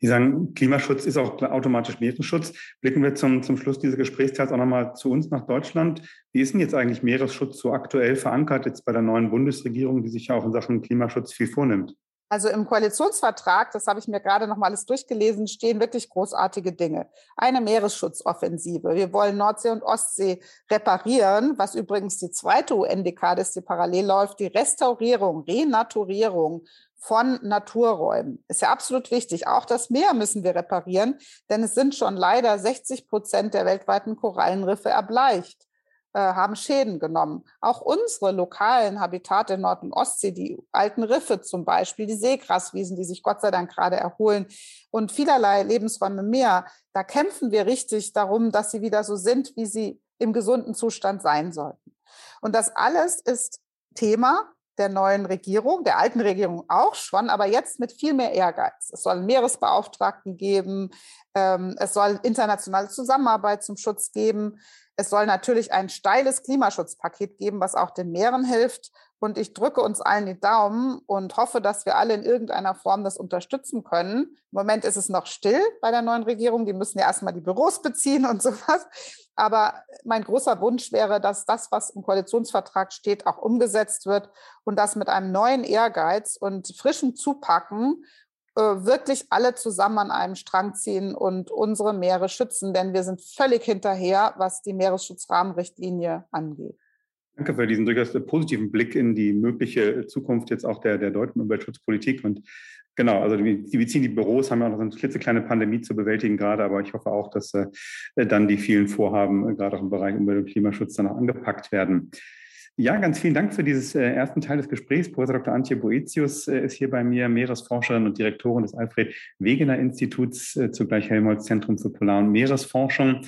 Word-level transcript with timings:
Sie 0.00 0.08
sagen, 0.08 0.52
Klimaschutz 0.54 1.06
ist 1.06 1.16
auch 1.16 1.40
automatisch 1.42 2.00
Meeresschutz. 2.00 2.52
Blicken 2.80 3.04
wir 3.04 3.14
zum, 3.14 3.44
zum 3.44 3.56
Schluss 3.56 3.78
dieses 3.78 3.96
Gesprächsteils 3.96 4.50
auch 4.50 4.56
nochmal 4.56 4.96
zu 4.96 5.10
uns 5.10 5.30
nach 5.30 5.46
Deutschland. 5.46 6.02
Wie 6.32 6.40
ist 6.40 6.54
denn 6.54 6.60
jetzt 6.60 6.74
eigentlich 6.74 7.04
Meeresschutz 7.04 7.58
so 7.58 7.72
aktuell 7.72 8.16
verankert, 8.16 8.66
jetzt 8.66 8.84
bei 8.84 8.90
der 8.90 9.02
neuen 9.02 9.30
Bundesregierung, 9.30 10.02
die 10.02 10.08
sich 10.08 10.26
ja 10.26 10.34
auch 10.34 10.44
in 10.44 10.50
Sachen 10.50 10.82
Klimaschutz 10.82 11.32
viel 11.32 11.46
vornimmt? 11.46 11.94
Also 12.32 12.48
im 12.48 12.64
Koalitionsvertrag, 12.64 13.72
das 13.72 13.86
habe 13.86 14.00
ich 14.00 14.08
mir 14.08 14.18
gerade 14.18 14.46
noch 14.46 14.56
mal 14.56 14.68
alles 14.68 14.86
durchgelesen, 14.86 15.46
stehen 15.46 15.80
wirklich 15.80 16.08
großartige 16.08 16.72
Dinge. 16.72 17.10
Eine 17.36 17.60
Meeresschutzoffensive. 17.60 18.94
Wir 18.94 19.12
wollen 19.12 19.36
Nordsee 19.36 19.68
und 19.68 19.82
Ostsee 19.82 20.40
reparieren, 20.70 21.58
was 21.58 21.74
übrigens 21.74 22.16
die 22.16 22.30
zweite 22.30 22.74
UN-Dekade 22.74 23.42
ist, 23.42 23.54
die 23.54 23.60
parallel 23.60 24.06
läuft, 24.06 24.40
die 24.40 24.46
Restaurierung, 24.46 25.42
Renaturierung 25.42 26.64
von 26.96 27.38
Naturräumen. 27.42 28.42
Ist 28.48 28.62
ja 28.62 28.72
absolut 28.72 29.10
wichtig. 29.10 29.46
Auch 29.46 29.66
das 29.66 29.90
Meer 29.90 30.14
müssen 30.14 30.42
wir 30.42 30.54
reparieren, 30.54 31.18
denn 31.50 31.62
es 31.62 31.74
sind 31.74 31.94
schon 31.94 32.16
leider 32.16 32.58
60 32.58 33.08
Prozent 33.08 33.52
der 33.52 33.66
weltweiten 33.66 34.16
Korallenriffe 34.16 34.88
erbleicht. 34.88 35.66
Äh, 36.14 36.34
haben 36.34 36.56
Schäden 36.56 36.98
genommen. 36.98 37.42
Auch 37.62 37.80
unsere 37.80 38.32
lokalen 38.32 39.00
Habitate 39.00 39.54
in 39.54 39.62
Nord- 39.62 39.82
und 39.82 39.94
Ostsee, 39.94 40.30
die 40.30 40.58
alten 40.70 41.04
Riffe 41.04 41.40
zum 41.40 41.64
Beispiel, 41.64 42.04
die 42.04 42.16
Seegraswiesen, 42.16 42.98
die 42.98 43.04
sich 43.04 43.22
Gott 43.22 43.40
sei 43.40 43.50
Dank 43.50 43.70
gerade 43.70 43.96
erholen 43.96 44.46
und 44.90 45.10
vielerlei 45.10 45.62
Lebensräume 45.62 46.22
mehr, 46.22 46.66
da 46.92 47.02
kämpfen 47.02 47.50
wir 47.50 47.64
richtig 47.64 48.12
darum, 48.12 48.50
dass 48.50 48.72
sie 48.72 48.82
wieder 48.82 49.04
so 49.04 49.16
sind, 49.16 49.56
wie 49.56 49.64
sie 49.64 50.02
im 50.18 50.34
gesunden 50.34 50.74
Zustand 50.74 51.22
sein 51.22 51.50
sollten. 51.50 51.96
Und 52.42 52.54
das 52.54 52.76
alles 52.76 53.18
ist 53.22 53.60
Thema 53.94 54.52
der 54.78 54.88
neuen 54.88 55.26
Regierung, 55.26 55.84
der 55.84 55.98
alten 55.98 56.20
Regierung 56.20 56.64
auch 56.68 56.94
schon, 56.94 57.28
aber 57.30 57.46
jetzt 57.46 57.78
mit 57.80 57.92
viel 57.92 58.14
mehr 58.14 58.32
Ehrgeiz. 58.32 58.90
Es 58.92 59.02
soll 59.02 59.22
Meeresbeauftragten 59.22 60.36
geben, 60.36 60.90
ähm, 61.34 61.74
es 61.78 61.94
soll 61.94 62.20
internationale 62.22 62.88
Zusammenarbeit 62.88 63.62
zum 63.62 63.76
Schutz 63.76 64.12
geben. 64.12 64.58
Es 64.96 65.10
soll 65.10 65.26
natürlich 65.26 65.72
ein 65.72 65.88
steiles 65.88 66.42
Klimaschutzpaket 66.42 67.38
geben, 67.38 67.60
was 67.60 67.74
auch 67.74 67.90
den 67.90 68.10
Meeren 68.12 68.44
hilft. 68.44 68.90
Und 69.22 69.38
ich 69.38 69.54
drücke 69.54 69.80
uns 69.80 70.00
allen 70.00 70.26
die 70.26 70.40
Daumen 70.40 70.98
und 71.06 71.36
hoffe, 71.36 71.60
dass 71.60 71.86
wir 71.86 71.94
alle 71.94 72.14
in 72.14 72.24
irgendeiner 72.24 72.74
Form 72.74 73.04
das 73.04 73.16
unterstützen 73.16 73.84
können. 73.84 74.24
Im 74.24 74.36
Moment 74.50 74.84
ist 74.84 74.96
es 74.96 75.08
noch 75.08 75.26
still 75.26 75.60
bei 75.80 75.92
der 75.92 76.02
neuen 76.02 76.24
Regierung. 76.24 76.66
Die 76.66 76.72
müssen 76.72 76.98
ja 76.98 77.06
erstmal 77.06 77.32
die 77.32 77.40
Büros 77.40 77.82
beziehen 77.82 78.26
und 78.26 78.42
sowas. 78.42 78.84
Aber 79.36 79.74
mein 80.02 80.24
großer 80.24 80.60
Wunsch 80.60 80.90
wäre, 80.90 81.20
dass 81.20 81.46
das, 81.46 81.70
was 81.70 81.90
im 81.90 82.02
Koalitionsvertrag 82.02 82.92
steht, 82.92 83.28
auch 83.28 83.38
umgesetzt 83.38 84.06
wird 84.06 84.28
und 84.64 84.74
das 84.76 84.96
mit 84.96 85.08
einem 85.08 85.30
neuen 85.30 85.62
Ehrgeiz 85.62 86.36
und 86.36 86.74
frischem 86.76 87.14
Zupacken 87.14 88.04
äh, 88.56 88.60
wirklich 88.60 89.26
alle 89.30 89.54
zusammen 89.54 89.98
an 89.98 90.10
einem 90.10 90.34
Strang 90.34 90.74
ziehen 90.74 91.14
und 91.14 91.48
unsere 91.52 91.92
Meere 91.92 92.28
schützen, 92.28 92.74
denn 92.74 92.92
wir 92.92 93.04
sind 93.04 93.20
völlig 93.22 93.62
hinterher, 93.62 94.34
was 94.36 94.62
die 94.62 94.74
Meeresschutzrahmenrichtlinie 94.74 96.24
angeht. 96.32 96.76
Danke 97.36 97.54
für 97.54 97.66
diesen 97.66 97.86
durchaus 97.86 98.12
positiven 98.26 98.70
Blick 98.70 98.94
in 98.94 99.14
die 99.14 99.32
mögliche 99.32 100.06
Zukunft 100.06 100.50
jetzt 100.50 100.64
auch 100.64 100.80
der, 100.80 100.98
der 100.98 101.10
deutschen 101.10 101.40
Umweltschutzpolitik. 101.40 102.24
Und 102.24 102.42
genau, 102.94 103.22
also 103.22 103.36
die, 103.36 103.62
die 103.62 103.84
die 103.86 104.08
Büros, 104.08 104.50
haben 104.50 104.60
ja 104.60 104.66
auch 104.66 104.72
noch 104.72 104.80
eine 104.80 104.90
klitzekleine 104.90 105.40
Pandemie 105.40 105.80
zu 105.80 105.96
bewältigen 105.96 106.36
gerade, 106.36 106.62
aber 106.62 106.80
ich 106.80 106.92
hoffe 106.92 107.10
auch, 107.10 107.30
dass 107.30 107.54
äh, 107.54 107.66
dann 108.14 108.48
die 108.48 108.58
vielen 108.58 108.86
Vorhaben, 108.86 109.48
äh, 109.48 109.54
gerade 109.54 109.76
auch 109.76 109.82
im 109.82 109.88
Bereich 109.88 110.14
Umwelt- 110.14 110.44
und 110.44 110.50
Klimaschutz, 110.50 110.94
dann 110.94 111.06
auch 111.06 111.16
angepackt 111.16 111.72
werden. 111.72 112.10
Ja, 112.76 112.96
ganz 112.96 113.18
vielen 113.18 113.34
Dank 113.34 113.54
für 113.54 113.64
diesen 113.64 114.00
äh, 114.00 114.14
ersten 114.14 114.40
Teil 114.40 114.56
des 114.56 114.68
Gesprächs. 114.68 115.12
Professor 115.12 115.38
Dr. 115.38 115.54
Antje 115.54 115.76
Boetius 115.76 116.48
äh, 116.48 116.64
ist 116.64 116.74
hier 116.74 116.90
bei 116.90 117.04
mir, 117.04 117.28
Meeresforscherin 117.28 118.06
und 118.06 118.18
Direktorin 118.18 118.62
des 118.62 118.74
Alfred 118.74 119.14
Wegener 119.38 119.78
Instituts, 119.78 120.56
äh, 120.56 120.70
zugleich 120.70 121.08
Helmholtz 121.10 121.44
Zentrum 121.44 121.78
für 121.78 121.90
Polar- 121.90 122.20
und 122.20 122.32
Meeresforschung. 122.32 123.26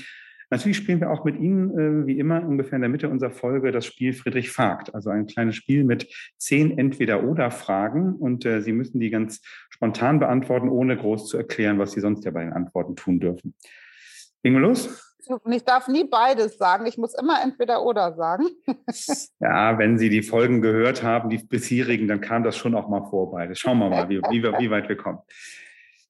Natürlich 0.51 0.77
spielen 0.77 1.01
wir 1.01 1.11
auch 1.11 1.25
mit 1.25 1.39
Ihnen, 1.39 2.07
wie 2.07 2.19
immer, 2.19 2.47
ungefähr 2.47 2.77
in 2.77 2.83
der 2.83 2.91
Mitte 2.91 3.09
unserer 3.09 3.31
Folge 3.31 3.73
das 3.73 3.87
Spiel 3.87 4.13
Friedrich 4.13 4.51
fragt. 4.51 4.95
Also 4.95 5.11
ein 5.11 5.27
kleines 5.27 5.57
Spiel 5.57 5.85
mit 5.85 6.09
zehn 6.37 6.79
Entweder-Oder-Fragen. 6.79 8.15
Und 8.15 8.45
Sie 8.45 8.73
müssen 8.73 9.01
die 9.01 9.11
ganz 9.11 9.41
spontan 9.71 10.19
beantworten, 10.21 10.69
ohne 10.69 10.97
groß 10.97 11.29
zu 11.29 11.37
erklären, 11.37 11.79
was 11.79 11.93
Sie 11.93 12.01
sonst 12.01 12.25
ja 12.25 12.31
bei 12.31 12.45
den 12.45 12.53
Antworten 12.53 12.95
tun 12.95 13.21
dürfen. 13.21 13.55
Legen 14.43 14.57
wir 14.57 14.63
los? 14.63 15.15
Ich 15.51 15.65
darf 15.65 15.89
nie 15.89 16.05
beides 16.05 16.59
sagen. 16.59 16.87
Ich 16.87 16.99
muss 16.99 17.15
immer 17.15 17.43
entweder 17.43 17.83
oder 17.83 18.15
sagen. 18.15 18.47
ja, 19.41 19.79
wenn 19.79 19.99
Sie 19.99 20.11
die 20.11 20.23
Folgen 20.23 20.61
gehört 20.61 21.03
haben, 21.03 21.31
die 21.31 21.39
bisherigen, 21.39 22.09
dann 22.09 22.21
kam 22.21 22.43
das 22.43 22.57
schon 22.57 22.75
auch 22.75 22.89
mal 22.89 23.05
vor 23.09 23.31
beides. 23.31 23.59
Schauen 23.59 23.79
wir 23.79 23.89
mal, 23.89 24.09
wie, 24.09 24.19
wie, 24.19 24.43
wie 24.43 24.71
weit 24.71 24.89
wir 24.89 24.97
kommen. 24.97 25.19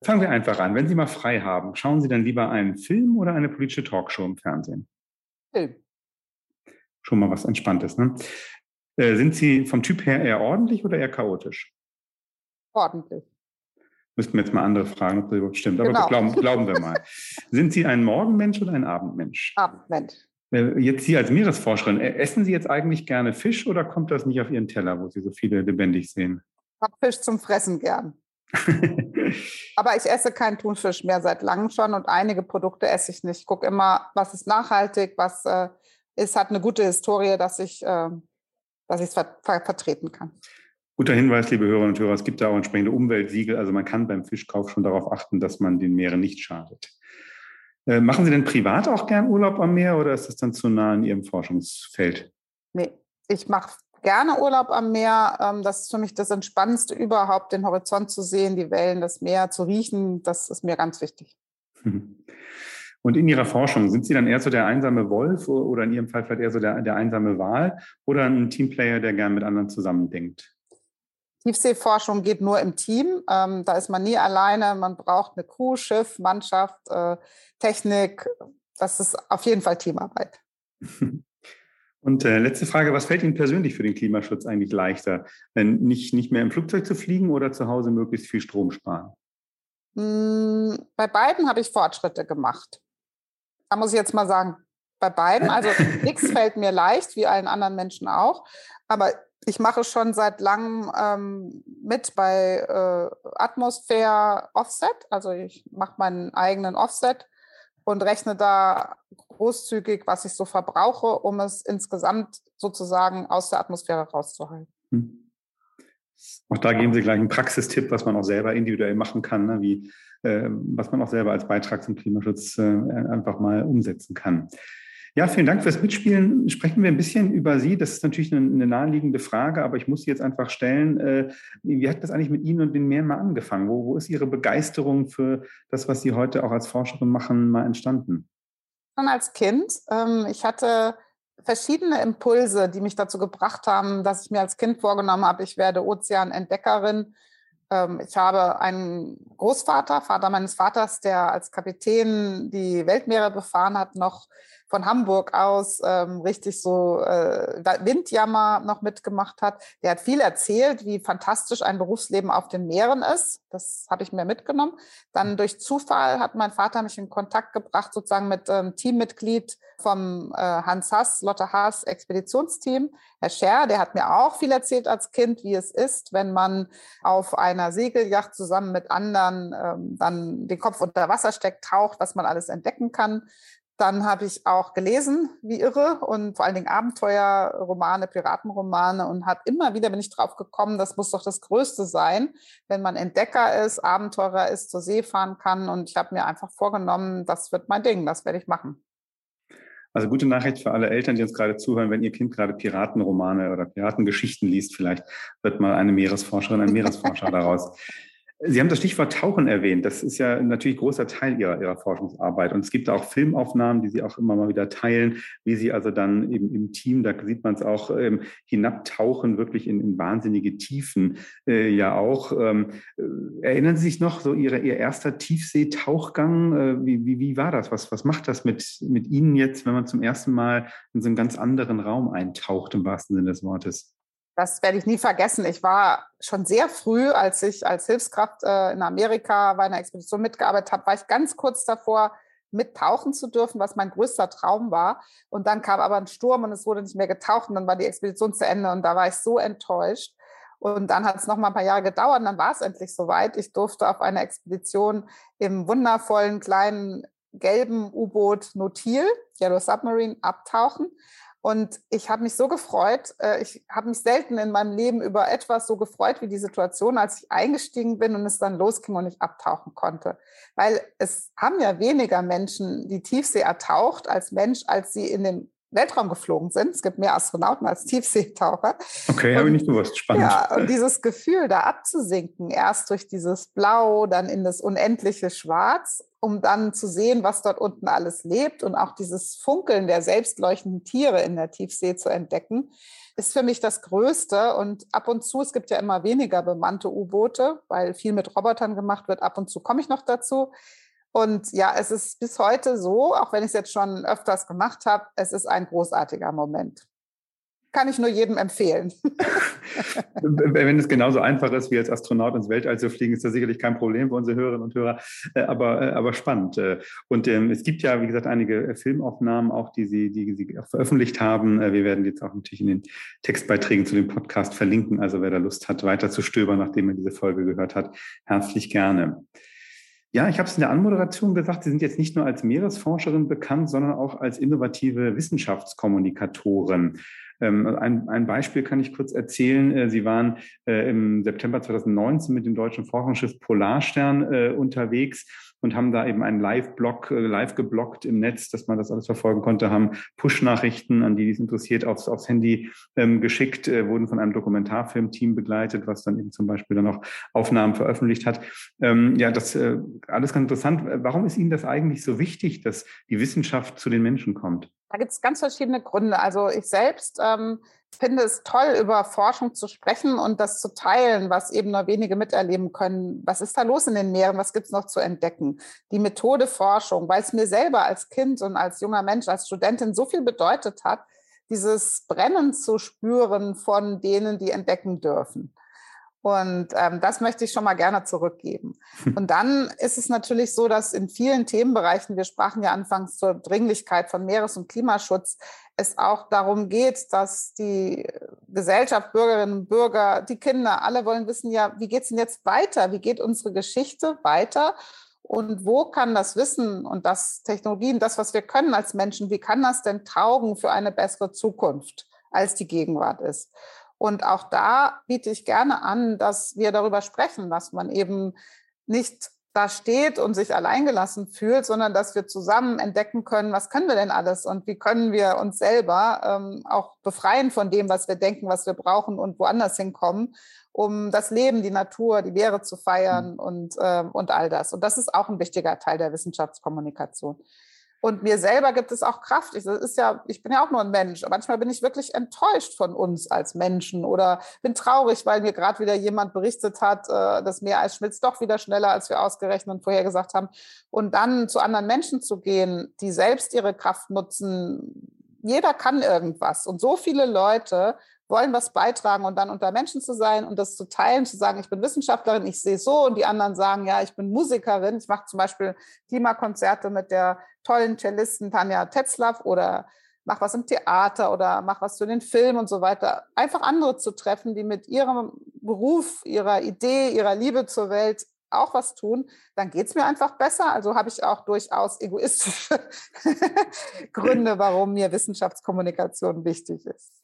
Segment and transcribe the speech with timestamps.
[0.04, 0.74] Fangen wir einfach an.
[0.74, 4.24] Wenn Sie mal frei haben, schauen Sie dann lieber einen Film oder eine politische Talkshow
[4.24, 4.86] im Fernsehen?
[5.52, 5.76] Film.
[7.02, 8.14] Schon mal was Entspanntes, ne?
[8.96, 11.72] Äh, sind Sie vom Typ her eher ordentlich oder eher chaotisch?
[12.74, 13.24] Ordentlich.
[14.16, 15.80] Müssten wir jetzt mal andere fragen, ob das überhaupt stimmt.
[15.80, 16.06] Aber genau.
[16.06, 17.02] glauben, glauben wir mal.
[17.50, 19.54] Sind Sie ein Morgenmensch oder ein Abendmensch?
[19.56, 20.14] Abendmensch.
[20.52, 24.26] Äh, jetzt Sie als Meeresforscherin, äh, essen Sie jetzt eigentlich gerne Fisch oder kommt das
[24.26, 26.42] nicht auf Ihren Teller, wo Sie so viele lebendig sehen?
[26.76, 28.14] Ich habe Fisch zum Fressen gern.
[29.76, 33.40] Aber ich esse keinen Thunfisch mehr seit langem schon und einige Produkte esse ich nicht.
[33.40, 35.68] Ich gucke immer, was ist nachhaltig, was äh,
[36.16, 38.10] ist, hat eine gute Historie, dass ich äh,
[38.88, 40.32] dass ich es ver ver vertreten kann.
[40.96, 43.56] Guter Hinweis, liebe Hörerinnen und Hörer, es gibt da auch entsprechende Umweltsiegel.
[43.56, 46.88] Also man kann beim Fischkauf schon darauf achten, dass man den Meeren nicht schadet.
[47.86, 50.68] Äh, machen Sie denn privat auch gern Urlaub am Meer oder ist das dann zu
[50.68, 52.32] nah in Ihrem Forschungsfeld?
[52.72, 52.92] Nee,
[53.28, 55.36] ich mache gerne Urlaub am Meer.
[55.40, 59.20] Ähm, das ist für mich das Entspannendste überhaupt, den Horizont zu sehen, die Wellen, das
[59.20, 60.22] Meer zu riechen.
[60.22, 61.36] Das ist mir ganz wichtig.
[63.06, 66.08] Und in Ihrer Forschung, sind Sie dann eher so der einsame Wolf oder in Ihrem
[66.08, 69.68] Fall vielleicht eher so der, der einsame Wal oder ein Teamplayer, der gern mit anderen
[69.68, 70.54] zusammendenkt?
[71.42, 73.22] Tiefseeforschung geht nur im Team.
[73.28, 74.74] Ähm, da ist man nie alleine.
[74.74, 77.18] Man braucht eine Crew, Schiff, Mannschaft, äh,
[77.58, 78.26] Technik.
[78.78, 80.40] Das ist auf jeden Fall Teamarbeit.
[82.04, 85.24] Und äh, letzte Frage, was fällt Ihnen persönlich für den Klimaschutz eigentlich leichter?
[85.54, 89.14] Wenn nicht, nicht mehr im Flugzeug zu fliegen oder zu Hause möglichst viel Strom sparen?
[89.96, 92.78] Hm, bei beiden habe ich Fortschritte gemacht.
[93.70, 94.58] Da muss ich jetzt mal sagen,
[95.00, 95.48] bei beiden.
[95.48, 95.70] Also
[96.02, 98.46] nichts fällt mir leicht, wie allen anderen Menschen auch.
[98.86, 99.10] Aber
[99.46, 105.06] ich mache schon seit langem ähm, mit bei äh, Atmosphäre Offset.
[105.08, 107.26] Also ich mache meinen eigenen Offset
[107.84, 108.96] und rechne da
[109.28, 114.72] großzügig, was ich so verbrauche, um es insgesamt sozusagen aus der Atmosphäre rauszuhalten.
[114.90, 115.30] Hm.
[116.48, 119.60] Auch da geben Sie gleich einen Praxistipp, was man auch selber individuell machen kann, ne?
[119.60, 119.90] wie,
[120.22, 124.48] äh, was man auch selber als Beitrag zum Klimaschutz äh, einfach mal umsetzen kann.
[125.16, 126.48] Ja, vielen Dank fürs Mitspielen.
[126.48, 127.78] Sprechen wir ein bisschen über Sie.
[127.78, 130.98] Das ist natürlich eine, eine naheliegende Frage, aber ich muss sie jetzt einfach stellen.
[130.98, 133.68] Äh, wie hat das eigentlich mit Ihnen und den Meeren mal angefangen?
[133.68, 137.64] Wo, wo ist Ihre Begeisterung für das, was Sie heute auch als Forscherin machen, mal
[137.64, 138.28] entstanden?
[138.98, 139.72] Schon als Kind.
[139.88, 140.96] Ähm, ich hatte
[141.44, 145.56] verschiedene Impulse, die mich dazu gebracht haben, dass ich mir als Kind vorgenommen habe, ich
[145.56, 147.14] werde Ozeanentdeckerin.
[147.70, 153.94] Ähm, ich habe einen Großvater, Vater meines Vaters, der als Kapitän die Weltmeere befahren hat,
[153.94, 154.26] noch
[154.74, 159.62] von Hamburg aus ähm, richtig so äh, Windjammer noch mitgemacht hat.
[159.84, 163.40] Der hat viel erzählt, wie fantastisch ein Berufsleben auf den Meeren ist.
[163.50, 164.72] Das habe ich mir mitgenommen.
[165.12, 170.32] Dann durch Zufall hat mein Vater mich in Kontakt gebracht, sozusagen mit ähm, Teammitglied vom
[170.36, 172.90] äh, Hans Haas, Lotte Haas Expeditionsteam.
[173.20, 176.68] Herr Scher, der hat mir auch viel erzählt als Kind, wie es ist, wenn man
[177.02, 182.16] auf einer Segelyacht zusammen mit anderen ähm, dann den Kopf unter Wasser steckt, taucht, was
[182.16, 183.28] man alles entdecken kann.
[183.76, 189.40] Dann habe ich auch gelesen, wie irre, und vor allen Dingen Abenteuerromane, Piratenromane und hat
[189.46, 192.34] immer wieder bin ich drauf gekommen, das muss doch das Größte sein,
[192.68, 195.68] wenn man Entdecker ist, Abenteurer ist, zur See fahren kann.
[195.68, 198.84] Und ich habe mir einfach vorgenommen, das wird mein Ding, das werde ich machen.
[199.92, 203.52] Also gute Nachricht für alle Eltern, die uns gerade zuhören, wenn ihr Kind gerade Piratenromane
[203.52, 205.04] oder Piratengeschichten liest, vielleicht
[205.42, 207.70] wird mal eine Meeresforscherin, ein Meeresforscher daraus.
[208.46, 209.84] Sie haben das Stichwort Tauchen erwähnt.
[209.84, 212.52] Das ist ja natürlich großer Teil Ihrer, Ihrer Forschungsarbeit.
[212.52, 215.90] Und es gibt auch Filmaufnahmen, die Sie auch immer mal wieder teilen, wie Sie also
[215.90, 220.58] dann eben im Team, da sieht man es auch, ähm, hinabtauchen, wirklich in, in wahnsinnige
[220.58, 222.32] Tiefen äh, ja auch.
[222.38, 222.66] Ähm,
[222.98, 223.02] äh,
[223.42, 226.52] erinnern Sie sich noch so Ihre, Ihr erster Tiefseetauchgang?
[226.52, 227.72] Äh, wie, wie, wie war das?
[227.72, 231.06] Was, was macht das mit, mit Ihnen jetzt, wenn man zum ersten Mal in so
[231.06, 233.93] einen ganz anderen Raum eintaucht, im wahrsten Sinne des Wortes?
[234.36, 235.44] Das werde ich nie vergessen.
[235.44, 240.20] Ich war schon sehr früh, als ich als Hilfskraft äh, in Amerika bei einer Expedition
[240.20, 242.12] mitgearbeitet habe, war ich ganz kurz davor,
[242.50, 245.02] mittauchen zu dürfen, was mein größter Traum war.
[245.28, 247.76] Und dann kam aber ein Sturm und es wurde nicht mehr getaucht und dann war
[247.76, 250.14] die Expedition zu Ende und da war ich so enttäuscht.
[250.60, 252.94] Und dann hat es noch mal ein paar Jahre gedauert und dann war es endlich
[252.94, 253.36] soweit.
[253.36, 259.04] Ich durfte auf einer Expedition im wundervollen kleinen gelben U-Boot Notil,
[259.40, 260.90] Yellow Submarine, abtauchen.
[261.44, 263.14] Und ich habe mich so gefreut.
[263.18, 266.96] Äh, ich habe mich selten in meinem Leben über etwas so gefreut wie die Situation,
[266.96, 270.16] als ich eingestiegen bin und es dann losging und ich abtauchen konnte.
[270.56, 275.52] Weil es haben ja weniger Menschen die Tiefsee ertaucht als Mensch, als sie in den
[275.70, 276.74] Weltraum geflogen sind.
[276.74, 278.76] Es gibt mehr Astronauten als Tiefseetaucher.
[279.08, 279.98] Okay, habe ich nicht gewusst.
[279.98, 280.22] Spannend.
[280.22, 286.02] Ja, und dieses Gefühl, da abzusinken, erst durch dieses Blau, dann in das unendliche Schwarz,
[286.24, 290.84] um dann zu sehen, was dort unten alles lebt und auch dieses Funkeln der selbstleuchtenden
[290.84, 292.72] Tiere in der Tiefsee zu entdecken,
[293.16, 294.56] ist für mich das Größte.
[294.56, 298.74] Und ab und zu, es gibt ja immer weniger bemannte U-Boote, weil viel mit Robotern
[298.74, 299.22] gemacht wird.
[299.22, 300.50] Ab und zu komme ich noch dazu
[301.16, 304.84] und ja, es ist bis heute so, auch wenn ich es jetzt schon öfters gemacht
[304.84, 306.88] habe, es ist ein großartiger Moment.
[307.74, 308.92] Kann ich nur jedem empfehlen.
[310.22, 313.58] wenn es genauso einfach ist, wie als Astronaut ins Weltall zu fliegen, ist das sicherlich
[313.58, 315.00] kein Problem für unsere Hörerinnen und Hörer,
[315.34, 316.56] äh, aber, äh, aber spannend.
[316.56, 320.56] Äh, und ähm, es gibt ja, wie gesagt, einige Filmaufnahmen auch, die Sie, die Sie
[320.70, 321.60] veröffentlicht haben.
[321.60, 322.82] Wir werden jetzt auch natürlich in den
[323.22, 325.00] Textbeiträgen zu dem Podcast verlinken.
[325.00, 328.70] Also wer da Lust hat, weiter zu stöbern, nachdem er diese Folge gehört hat, herzlich
[328.70, 329.24] gerne.
[330.12, 333.26] Ja, ich habe es in der Anmoderation gesagt, Sie sind jetzt nicht nur als Meeresforscherin
[333.26, 337.00] bekannt, sondern auch als innovative Wissenschaftskommunikatorin.
[337.40, 339.76] Ähm, ein, ein, Beispiel kann ich kurz erzählen.
[339.76, 345.26] Äh, Sie waren äh, im September 2019 mit dem deutschen Forschungsschiff Polarstern äh, unterwegs
[345.60, 349.40] und haben da eben einen Live-Blog, live geblockt im Netz, dass man das alles verfolgen
[349.40, 354.34] konnte, haben Push-Nachrichten, an die dies interessiert, aufs, aufs Handy ähm, geschickt, wurden von einem
[354.34, 357.00] Dokumentarfilmteam begleitet, was dann eben zum Beispiel dann auch
[357.32, 358.42] Aufnahmen veröffentlicht hat.
[358.82, 359.56] Ähm, ja, das
[360.06, 360.82] alles ganz interessant.
[361.02, 364.70] Warum ist Ihnen das eigentlich so wichtig, dass die Wissenschaft zu den Menschen kommt?
[364.94, 366.20] Da gibt es ganz verschiedene Gründe.
[366.20, 367.58] Also ich selbst ähm,
[367.98, 372.14] finde es toll, über Forschung zu sprechen und das zu teilen, was eben nur wenige
[372.14, 373.20] miterleben können.
[373.26, 374.38] Was ist da los in den Meeren?
[374.38, 375.58] Was gibt es noch zu entdecken?
[375.90, 379.96] Die Methode Forschung, weil es mir selber als Kind und als junger Mensch, als Studentin
[379.96, 381.00] so viel bedeutet hat,
[381.50, 385.52] dieses Brennen zu spüren von denen, die entdecken dürfen.
[386.24, 388.78] Und ähm, das möchte ich schon mal gerne zurückgeben.
[389.14, 393.34] Und dann ist es natürlich so, dass in vielen Themenbereichen, wir sprachen ja anfangs zur
[393.34, 395.36] Dringlichkeit von Meeres- und Klimaschutz,
[395.76, 398.08] es auch darum geht, dass die
[398.48, 402.46] Gesellschaft, Bürgerinnen und Bürger, die Kinder, alle wollen wissen, ja, wie geht es denn jetzt
[402.46, 402.90] weiter?
[402.90, 404.76] Wie geht unsere Geschichte weiter?
[405.20, 409.40] Und wo kann das Wissen und das Technologien, das, was wir können als Menschen, wie
[409.40, 413.50] kann das denn taugen für eine bessere Zukunft, als die Gegenwart ist?
[414.04, 418.34] Und auch da biete ich gerne an, dass wir darüber sprechen, dass man eben
[418.84, 423.88] nicht da steht und sich alleingelassen fühlt, sondern dass wir zusammen entdecken können, was können
[423.88, 428.06] wir denn alles und wie können wir uns selber ähm, auch befreien von dem, was
[428.06, 430.34] wir denken, was wir brauchen und woanders hinkommen,
[430.72, 433.38] um das Leben, die Natur, die Meere zu feiern mhm.
[433.38, 434.74] und, ähm, und all das.
[434.74, 437.38] Und das ist auch ein wichtiger Teil der Wissenschaftskommunikation.
[438.04, 439.54] Und mir selber gibt es auch Kraft.
[439.54, 441.24] Ich, das ist ja, ich bin ja auch nur ein Mensch.
[441.26, 445.78] Manchmal bin ich wirklich enttäuscht von uns als Menschen oder bin traurig, weil mir gerade
[445.78, 449.84] wieder jemand berichtet hat, äh, das Meereis schmilzt doch wieder schneller, als wir ausgerechnet und
[449.84, 450.50] vorher gesagt haben.
[450.90, 455.10] Und dann zu anderen Menschen zu gehen, die selbst ihre Kraft nutzen.
[455.40, 456.66] Jeder kann irgendwas.
[456.66, 457.96] Und so viele Leute
[458.28, 461.60] wollen was beitragen und dann unter Menschen zu sein und das zu teilen, zu sagen,
[461.60, 464.96] ich bin Wissenschaftlerin, ich sehe so und die anderen sagen, ja, ich bin Musikerin.
[464.96, 465.76] Ich mache zum Beispiel
[466.08, 469.86] Klimakonzerte mit der tollen Cellistin Tanja Tetzlaff oder
[470.24, 473.24] mach was im Theater oder mach was für den Film und so weiter.
[473.34, 478.72] Einfach andere zu treffen, die mit ihrem Beruf, ihrer Idee, ihrer Liebe zur Welt auch
[478.72, 480.72] was tun, dann geht es mir einfach besser.
[480.72, 482.80] Also habe ich auch durchaus egoistische
[484.12, 487.23] Gründe, warum mir Wissenschaftskommunikation wichtig ist.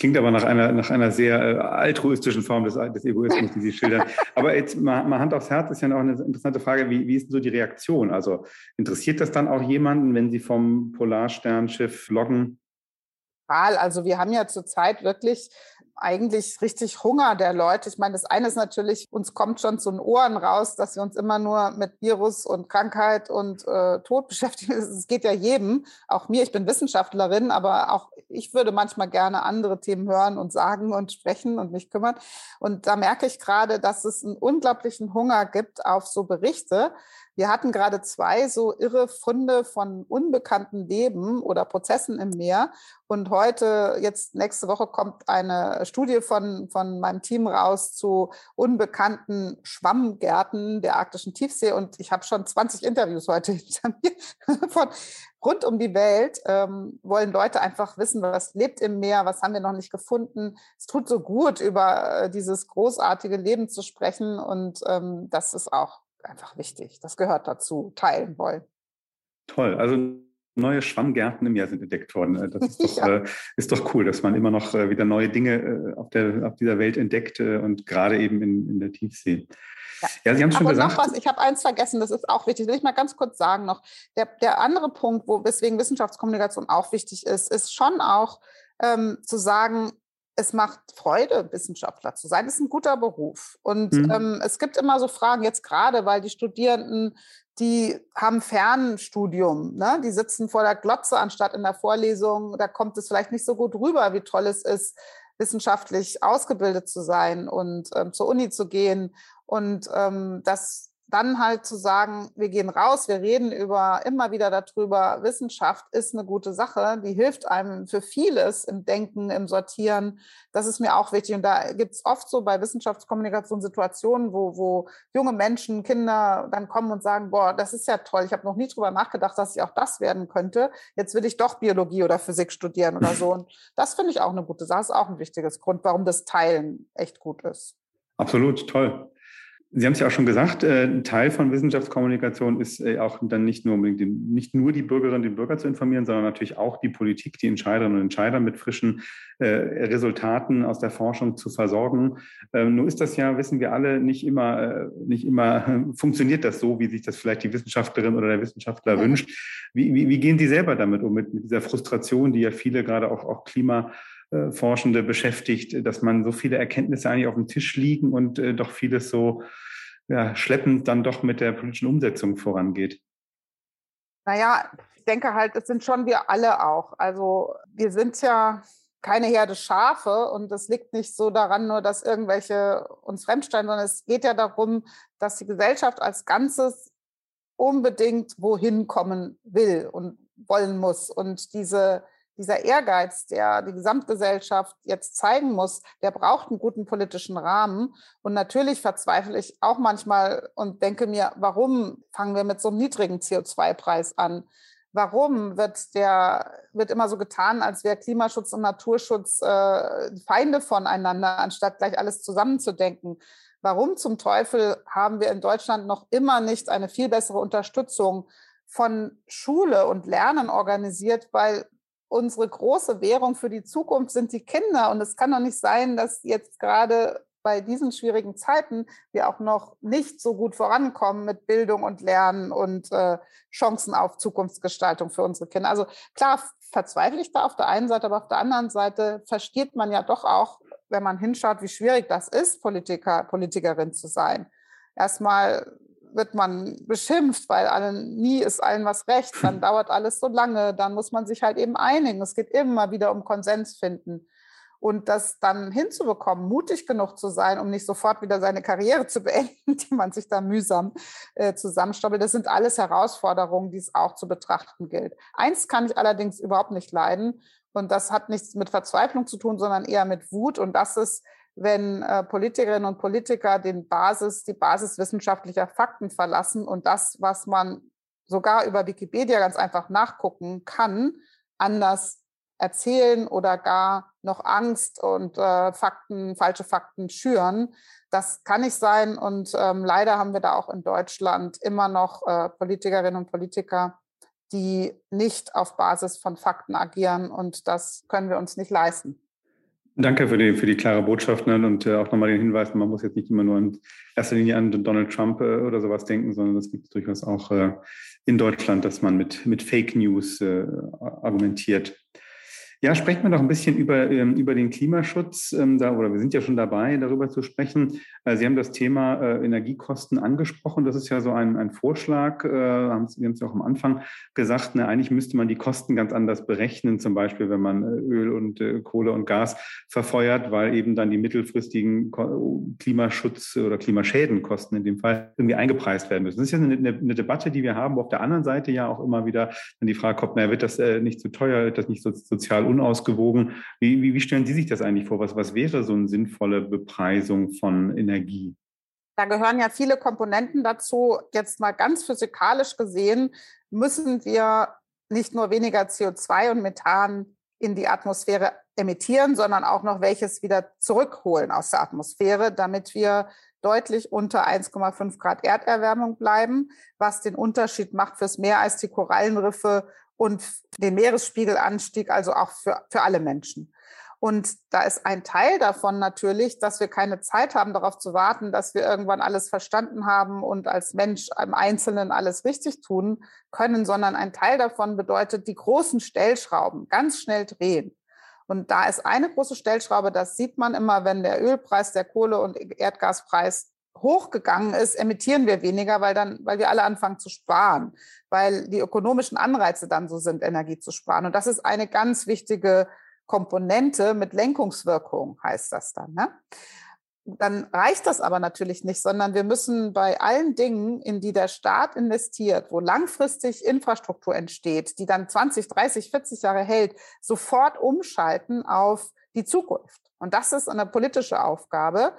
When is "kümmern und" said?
31.90-32.86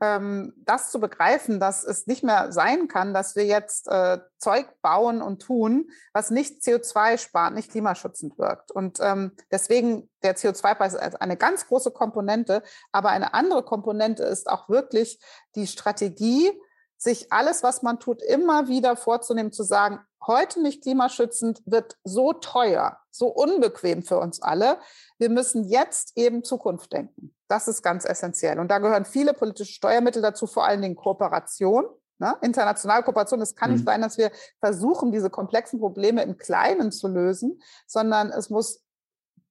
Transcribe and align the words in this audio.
das 0.00 0.90
zu 0.90 1.00
begreifen, 1.00 1.60
dass 1.60 1.84
es 1.84 2.06
nicht 2.06 2.24
mehr 2.24 2.52
sein 2.52 2.88
kann, 2.88 3.14
dass 3.14 3.36
wir 3.36 3.44
jetzt 3.46 3.88
äh, 3.88 4.18
Zeug 4.38 4.66
bauen 4.82 5.22
und 5.22 5.40
tun, 5.40 5.88
was 6.12 6.30
nicht 6.30 6.62
CO2 6.62 7.16
spart, 7.16 7.54
nicht 7.54 7.70
klimaschützend 7.70 8.36
wirkt. 8.38 8.70
Und 8.70 8.98
ähm, 9.00 9.32
deswegen 9.50 10.10
der 10.22 10.36
CO2-Preis 10.36 10.94
ist 10.94 11.22
eine 11.22 11.36
ganz 11.36 11.68
große 11.68 11.92
Komponente, 11.92 12.62
aber 12.92 13.10
eine 13.10 13.34
andere 13.34 13.62
Komponente 13.62 14.24
ist 14.24 14.48
auch 14.48 14.68
wirklich 14.68 15.20
die 15.54 15.66
Strategie, 15.66 16.50
sich 17.04 17.32
alles, 17.32 17.62
was 17.62 17.82
man 17.82 18.00
tut, 18.00 18.22
immer 18.22 18.68
wieder 18.68 18.96
vorzunehmen, 18.96 19.52
zu 19.52 19.62
sagen, 19.62 20.00
heute 20.26 20.60
nicht 20.62 20.82
klimaschützend 20.82 21.62
wird 21.66 21.96
so 22.02 22.32
teuer, 22.32 22.98
so 23.10 23.28
unbequem 23.28 24.02
für 24.02 24.18
uns 24.18 24.42
alle. 24.42 24.78
Wir 25.18 25.28
müssen 25.28 25.64
jetzt 25.64 26.12
eben 26.16 26.42
Zukunft 26.42 26.92
denken. 26.92 27.34
Das 27.46 27.68
ist 27.68 27.82
ganz 27.82 28.04
essentiell. 28.04 28.58
Und 28.58 28.68
da 28.68 28.78
gehören 28.78 29.04
viele 29.04 29.34
politische 29.34 29.72
Steuermittel 29.72 30.22
dazu, 30.22 30.46
vor 30.46 30.64
allen 30.64 30.82
Dingen 30.82 30.96
Kooperation. 30.96 31.84
Ne? 32.18 32.34
Internationale 32.40 33.02
Kooperation. 33.02 33.40
Es 33.42 33.54
kann 33.54 33.70
mhm. 33.70 33.76
nicht 33.76 33.86
sein, 33.86 34.00
dass 34.00 34.18
wir 34.18 34.32
versuchen, 34.60 35.12
diese 35.12 35.30
komplexen 35.30 35.78
Probleme 35.78 36.22
im 36.22 36.38
Kleinen 36.38 36.90
zu 36.90 37.06
lösen, 37.06 37.60
sondern 37.86 38.30
es 38.30 38.50
muss 38.50 38.82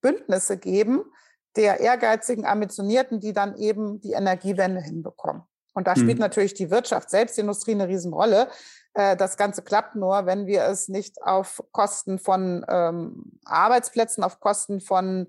Bündnisse 0.02 0.58
geben 0.58 1.06
der 1.56 1.80
ehrgeizigen, 1.80 2.46
ambitionierten, 2.46 3.20
die 3.20 3.32
dann 3.32 3.56
eben 3.56 4.02
die 4.02 4.14
Energiewende 4.14 4.82
hinbekommen. 4.82 5.44
Und 5.74 5.88
da 5.88 5.96
spielt 5.96 6.18
mhm. 6.18 6.22
natürlich 6.22 6.54
die 6.54 6.72
Wirtschaft, 6.72 7.10
selbst 7.10 7.38
die 7.38 7.42
Industrie 7.42 7.72
eine 7.72 7.88
Riesenrolle. 7.88 8.48
Äh, 8.94 9.18
das 9.18 9.38
Ganze 9.38 9.62
klappt 9.62 9.96
nur, 9.96 10.26
wenn 10.26 10.46
wir 10.46 10.64
es 10.64 10.88
nicht 10.88 11.22
auf 11.24 11.64
Kosten 11.72 12.20
von 12.20 12.66
ähm, 12.68 13.40
Arbeitsplätzen, 13.46 14.24
auf 14.24 14.40
Kosten 14.40 14.82
von 14.82 15.28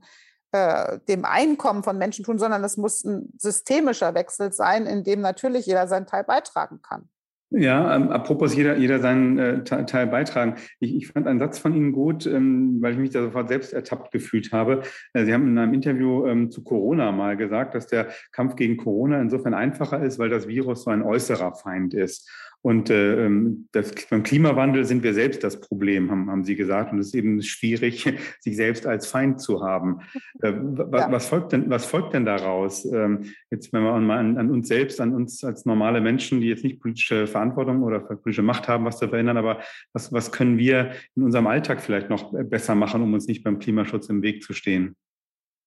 äh, 0.52 0.98
dem 1.08 1.24
Einkommen 1.24 1.82
von 1.82 1.98
Menschen 1.98 2.24
tun, 2.24 2.38
sondern 2.38 2.62
es 2.62 2.76
muss 2.76 3.04
ein 3.04 3.32
systemischer 3.38 4.14
Wechsel 4.14 4.52
sein, 4.52 4.86
in 4.86 5.02
dem 5.02 5.20
natürlich 5.20 5.66
jeder 5.66 5.88
seinen 5.88 6.06
Teil 6.06 6.24
beitragen 6.24 6.80
kann. 6.82 7.08
Ja, 7.50 7.94
ähm, 7.94 8.08
apropos 8.08 8.56
jeder, 8.56 8.76
jeder 8.76 8.98
seinen 8.98 9.38
äh, 9.38 9.64
Teil 9.64 10.08
beitragen. 10.08 10.56
Ich, 10.80 10.94
ich 10.96 11.08
fand 11.08 11.28
einen 11.28 11.38
Satz 11.38 11.58
von 11.58 11.74
Ihnen 11.74 11.92
gut, 11.92 12.26
ähm, 12.26 12.78
weil 12.80 12.94
ich 12.94 12.98
mich 12.98 13.10
da 13.10 13.22
sofort 13.22 13.48
selbst 13.48 13.72
ertappt 13.72 14.10
gefühlt 14.10 14.50
habe. 14.50 14.82
Äh, 15.12 15.24
Sie 15.24 15.32
haben 15.32 15.46
in 15.46 15.58
einem 15.58 15.72
Interview 15.72 16.26
ähm, 16.26 16.50
zu 16.50 16.64
Corona 16.64 17.12
mal 17.12 17.36
gesagt, 17.36 17.74
dass 17.74 17.86
der 17.86 18.08
Kampf 18.32 18.56
gegen 18.56 18.76
Corona 18.76 19.20
insofern 19.20 19.54
einfacher 19.54 20.02
ist, 20.02 20.18
weil 20.18 20.30
das 20.30 20.48
Virus 20.48 20.82
so 20.82 20.90
ein 20.90 21.02
äußerer 21.02 21.54
Feind 21.54 21.94
ist. 21.94 22.28
Und 22.64 22.88
äh, 22.88 23.26
ähm, 23.26 23.68
das, 23.72 23.92
beim 24.08 24.22
Klimawandel 24.22 24.86
sind 24.86 25.02
wir 25.02 25.12
selbst 25.12 25.44
das 25.44 25.60
Problem, 25.60 26.10
haben, 26.10 26.30
haben 26.30 26.44
Sie 26.44 26.56
gesagt. 26.56 26.92
Und 26.92 26.98
es 26.98 27.08
ist 27.08 27.14
eben 27.14 27.42
schwierig, 27.42 28.10
sich 28.40 28.56
selbst 28.56 28.86
als 28.86 29.06
Feind 29.06 29.38
zu 29.38 29.62
haben. 29.62 30.00
Äh, 30.40 30.54
was, 30.54 31.02
ja. 31.02 31.12
was, 31.12 31.28
folgt 31.28 31.52
denn, 31.52 31.68
was 31.68 31.84
folgt 31.84 32.14
denn 32.14 32.24
daraus? 32.24 32.86
Ähm, 32.86 33.24
jetzt, 33.50 33.70
wenn 33.74 33.82
wir 33.82 34.00
mal 34.00 34.18
an, 34.18 34.38
an, 34.38 34.50
uns 34.50 34.68
selbst, 34.68 34.98
an 35.02 35.14
uns 35.14 35.44
als 35.44 35.66
normale 35.66 36.00
Menschen, 36.00 36.40
die 36.40 36.48
jetzt 36.48 36.64
nicht 36.64 36.80
politische 36.80 37.26
Verantwortung 37.26 37.82
oder 37.82 38.00
politische 38.00 38.40
Macht 38.40 38.66
haben, 38.66 38.86
was 38.86 38.98
zu 38.98 39.08
verändern, 39.08 39.36
aber 39.36 39.60
was, 39.92 40.10
was 40.10 40.32
können 40.32 40.56
wir 40.56 40.92
in 41.16 41.22
unserem 41.22 41.46
Alltag 41.46 41.82
vielleicht 41.82 42.08
noch 42.08 42.32
besser 42.32 42.74
machen, 42.74 43.02
um 43.02 43.12
uns 43.12 43.26
nicht 43.26 43.44
beim 43.44 43.58
Klimaschutz 43.58 44.08
im 44.08 44.22
Weg 44.22 44.42
zu 44.42 44.54
stehen? 44.54 44.96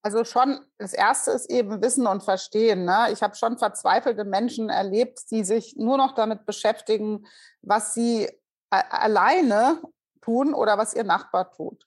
Also 0.08 0.24
schon, 0.24 0.62
das 0.78 0.94
Erste 0.94 1.32
ist 1.32 1.50
eben 1.50 1.82
Wissen 1.82 2.08
und 2.08 2.24
Verstehen. 2.24 2.86
Ne? 2.86 3.10
Ich 3.12 3.22
habe 3.22 3.36
schon 3.36 3.58
verzweifelte 3.58 4.24
Menschen 4.24 4.70
erlebt, 4.70 5.30
die 5.32 5.44
sich 5.44 5.76
nur 5.76 5.98
noch 5.98 6.16
damit 6.16 6.46
beschäftigen, 6.46 7.28
was 7.62 7.94
sie 7.94 8.30
alleine 8.70 9.82
tun 10.22 10.54
oder 10.54 10.78
was 10.78 10.94
ihr 10.94 11.04
Nachbar 11.04 11.52
tut. 11.52 11.86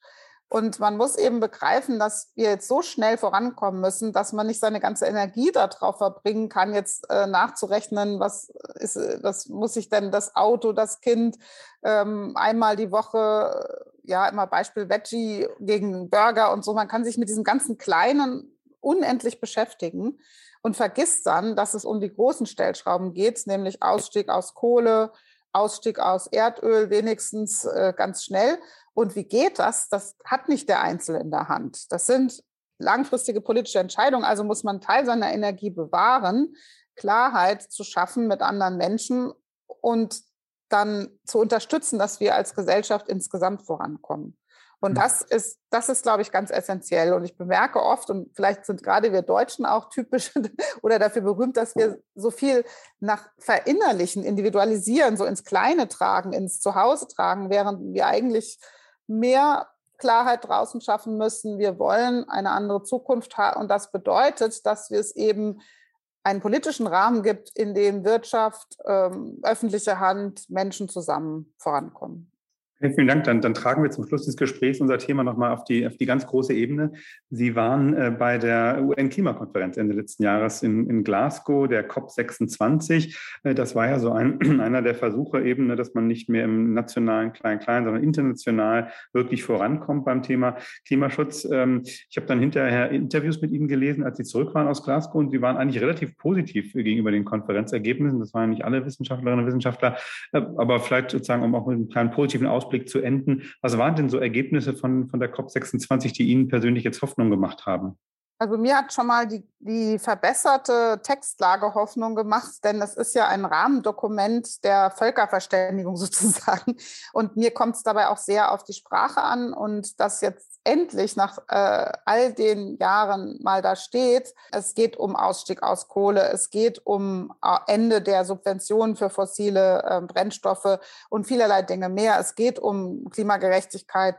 Und 0.51 0.81
man 0.81 0.99
muss 0.99 1.17
eben 1.17 1.41
begreifen, 1.41 1.99
dass 1.99 2.31
wir 2.35 2.51
jetzt 2.51 2.69
so 2.69 2.83
schnell 2.83 3.17
vorankommen 3.17 3.81
müssen, 3.81 4.13
dass 4.13 4.35
man 4.35 4.49
nicht 4.49 4.61
seine 4.61 4.81
ganze 4.81 5.07
Energie 5.07 5.51
darauf 5.51 5.97
verbringen 5.97 6.51
kann, 6.51 6.75
jetzt 6.75 7.09
äh, 7.09 7.27
nachzurechnen, 7.27 8.21
was 8.21 8.51
ist, 8.75 8.97
was 9.23 9.49
muss 9.49 9.77
ich 9.77 9.89
denn 9.89 10.11
das 10.11 10.37
Auto, 10.37 10.73
das 10.73 11.01
Kind 11.01 11.39
ähm, 11.83 12.33
einmal 12.35 12.77
die 12.77 12.93
Woche, 12.93 13.90
ja, 14.05 14.29
immer 14.29 14.47
Beispiel 14.47 14.89
Veggie 14.89 15.47
gegen 15.61 16.11
Burger 16.11 16.53
und 16.53 16.65
so. 16.65 16.75
Man 16.75 16.89
kann 16.89 17.05
sich 17.05 17.19
mit 17.19 17.29
diesem 17.29 17.45
ganzen 17.45 17.79
Kleinen 17.79 18.59
unendlich 18.81 19.41
beschäftigen 19.41 20.19
und 20.63 20.77
vergisst 20.77 21.27
dann, 21.27 21.57
dass 21.57 21.75
es 21.75 21.85
um 21.85 22.01
die 22.01 22.13
großen 22.13 22.47
Stellschrauben 22.47 23.13
geht, 23.15 23.47
nämlich 23.47 23.83
Ausstieg 23.83 24.29
aus 24.29 24.55
Kohle, 24.55 25.13
Ausstieg 25.53 25.99
aus 25.99 26.27
Erdöl 26.29 26.91
wenigstens 26.91 27.65
äh, 27.65 27.93
ganz 27.97 28.25
schnell 28.25 28.59
und 28.95 29.17
wie 29.17 29.25
geht 29.25 29.59
das? 29.59 29.89
Das 29.89 30.17
hat 30.25 30.49
nicht 30.49 30.69
der 30.69 30.81
Einzelne 30.81 31.21
in 31.21 31.31
der 31.31 31.49
Hand. 31.49 31.91
Das 31.93 32.07
sind 32.07 32.43
langfristige 32.79 33.41
politische 33.41 33.79
Entscheidungen. 33.79 34.25
Also 34.25 34.45
muss 34.45 34.65
man 34.65 34.81
Teil 34.81 35.07
seiner 35.07 35.33
Energie 35.33 35.71
bewahren, 35.71 36.55
Klarheit 36.97 37.63
zu 37.63 37.85
schaffen 37.85 38.27
mit 38.27 38.43
anderen 38.43 38.77
Menschen 38.77 39.33
und 39.81 40.23
dann 40.71 41.09
zu 41.27 41.39
unterstützen, 41.39 41.99
dass 41.99 42.21
wir 42.21 42.35
als 42.35 42.55
Gesellschaft 42.55 43.09
insgesamt 43.09 43.63
vorankommen. 43.63 44.37
Und 44.81 44.91
hm. 44.91 44.95
das 44.95 45.23
ist, 45.23 45.59
das 45.69 45.89
ist, 45.89 46.03
glaube 46.03 46.23
ich, 46.23 46.33
ganz 46.33 46.51
essentiell. 46.51 47.13
Und 47.13 47.25
ich 47.25 47.37
bemerke 47.37 47.83
oft, 47.83 48.09
und 48.11 48.35
vielleicht 48.35 48.65
sind 48.65 48.83
gerade 48.83 49.13
wir 49.13 49.23
Deutschen 49.23 49.67
auch 49.67 49.91
typisch 49.91 50.33
oder 50.83 50.99
dafür 50.99 51.23
berühmt, 51.23 51.57
dass 51.57 51.77
wir 51.77 52.01
so 52.15 52.31
viel 52.31 52.65
nach 52.99 53.29
Verinnerlichen, 53.39 54.25
Individualisieren, 54.25 55.17
so 55.17 55.27
ins 55.27 55.45
Kleine 55.45 55.89
tragen, 55.89 56.33
ins 56.33 56.61
Zuhause 56.61 57.07
tragen, 57.09 57.51
während 57.51 57.93
wir 57.93 58.07
eigentlich 58.07 58.59
mehr 59.07 59.69
Klarheit 59.99 60.49
draußen 60.49 60.81
schaffen 60.81 61.19
müssen. 61.19 61.59
Wir 61.59 61.79
wollen 61.79 62.27
eine 62.29 62.53
andere 62.53 62.83
Zukunft 62.83 63.37
haben. 63.37 63.61
Und 63.61 63.69
das 63.69 63.93
bedeutet, 63.93 64.65
dass 64.65 64.91
wir 64.91 64.99
es 64.99 65.15
eben 65.15 65.61
einen 66.23 66.41
politischen 66.41 66.87
Rahmen 66.87 67.23
gibt, 67.23 67.51
in 67.57 67.75
dem 67.75 68.05
Wirtschaft, 68.05 68.77
ähm, 68.87 69.39
öffentliche 69.43 69.99
Hand, 70.01 70.49
Menschen 70.51 70.89
zusammen 70.89 71.55
vorankommen. 71.59 72.30
Vielen 72.83 73.09
Dank. 73.09 73.25
Dann, 73.25 73.43
dann 73.43 73.53
tragen 73.53 73.83
wir 73.83 73.91
zum 73.91 74.07
Schluss 74.07 74.25
des 74.25 74.39
Gesprächs 74.39 74.81
unser 74.81 74.97
Thema 74.97 75.23
nochmal 75.23 75.53
auf 75.53 75.65
die, 75.65 75.87
auf 75.87 75.99
die 75.99 76.07
ganz 76.07 76.27
große 76.27 76.55
Ebene. 76.55 76.93
Sie 77.29 77.55
waren 77.55 77.93
äh, 77.93 78.11
bei 78.11 78.39
der 78.39 78.83
UN-Klimakonferenz 78.83 79.77
Ende 79.77 79.95
letzten 79.95 80.23
Jahres 80.23 80.63
in, 80.63 80.89
in 80.89 81.05
Glasgow, 81.05 81.69
der 81.69 81.91
COP26. 81.91 83.15
Äh, 83.43 83.55
das 83.55 83.75
war 83.75 83.87
ja 83.87 83.99
so 83.99 84.13
ein, 84.13 84.41
einer 84.63 84.81
der 84.81 84.95
Versuche 84.95 85.43
eben, 85.43 85.67
ne, 85.67 85.77
dass 85.77 85.93
man 85.93 86.07
nicht 86.07 86.31
mehr 86.31 86.45
im 86.45 86.73
nationalen 86.73 87.35
Klein-Klein, 87.35 87.85
sondern 87.85 88.03
international 88.03 88.91
wirklich 89.13 89.45
vorankommt 89.45 90.07
beim 90.07 90.23
Thema 90.23 90.57
Klimaschutz. 90.87 91.47
Ähm, 91.53 91.83
ich 91.85 92.17
habe 92.17 92.27
dann 92.27 92.41
hinterher 92.41 92.91
Interviews 92.91 93.43
mit 93.43 93.51
Ihnen 93.51 93.69
gelesen, 93.69 94.05
als 94.05 94.17
Sie 94.17 94.25
zurück 94.25 94.55
waren 94.55 94.69
aus 94.69 94.83
Glasgow 94.83 95.17
und 95.17 95.33
Sie 95.33 95.43
waren 95.43 95.59
eigentlich 95.59 95.83
relativ 95.83 96.17
positiv 96.17 96.73
gegenüber 96.73 97.11
den 97.11 97.27
Konferenzergebnissen. 97.27 98.21
Das 98.21 98.33
waren 98.33 98.49
nicht 98.49 98.65
alle 98.65 98.87
Wissenschaftlerinnen 98.87 99.45
und 99.45 99.47
Wissenschaftler, 99.49 99.99
äh, 100.33 100.41
aber 100.57 100.81
vielleicht 100.81 101.11
sozusagen, 101.11 101.43
um 101.43 101.55
auch 101.55 101.67
mit 101.67 101.77
einem 101.77 101.91
kleinen 101.91 102.11
positiven 102.11 102.47
Ausblick 102.47 102.70
Ausblick 102.71 102.89
zu 102.89 103.01
enden. 103.01 103.43
Was 103.61 103.77
waren 103.79 103.97
denn 103.97 104.09
so 104.09 104.19
Ergebnisse 104.19 104.75
von, 104.75 105.09
von 105.09 105.21
der 105.21 105.35
COP26, 105.35 106.15
die 106.15 106.31
Ihnen 106.31 106.49
persönlich 106.49 106.85
jetzt 106.85 107.03
Hoffnung 107.03 107.31
gemacht 107.31 107.67
haben? 107.67 107.99
Also 108.41 108.57
mir 108.57 108.75
hat 108.75 108.91
schon 108.91 109.07
mal 109.07 109.27
die, 109.27 109.47
die 109.59 109.99
verbesserte 109.99 110.99
Textlage 111.03 111.75
Hoffnung 111.75 112.15
gemacht, 112.15 112.65
denn 112.65 112.81
es 112.81 112.95
ist 112.95 113.15
ja 113.15 113.29
ein 113.29 113.45
Rahmendokument 113.45 114.65
der 114.65 114.91
Völkerverständigung 114.93 115.95
sozusagen. 115.99 116.79
Und 117.13 117.37
mir 117.37 117.51
kommt 117.53 117.77
es 117.77 117.83
dabei 117.83 118.09
auch 118.09 118.17
sehr 118.17 118.53
auf 118.53 118.65
die 118.65 118.73
Sprache 118.73 119.21
an 119.21 119.53
und 119.53 120.01
dass 120.01 120.23
jetzt 120.23 120.59
endlich 120.65 121.17
nach 121.17 121.37
äh, 121.49 121.93
all 122.07 122.33
den 122.33 122.79
Jahren 122.79 123.39
mal 123.43 123.61
da 123.61 123.77
steht, 123.77 124.33
es 124.53 124.75
geht 124.75 124.97
um 124.97 125.17
Ausstieg 125.17 125.63
aus 125.63 125.89
Kohle, 125.89 126.31
es 126.31 126.49
geht 126.49 126.81
um 126.87 127.35
äh, 127.45 127.59
Ende 127.67 128.01
der 128.01 128.25
Subventionen 128.25 128.97
für 128.97 129.11
fossile 129.11 129.83
äh, 129.83 130.01
Brennstoffe 130.01 130.79
und 131.11 131.27
vielerlei 131.27 131.61
Dinge 131.61 131.91
mehr. 131.91 132.19
Es 132.19 132.35
geht 132.35 132.59
um 132.59 133.11
Klimagerechtigkeit, 133.11 134.17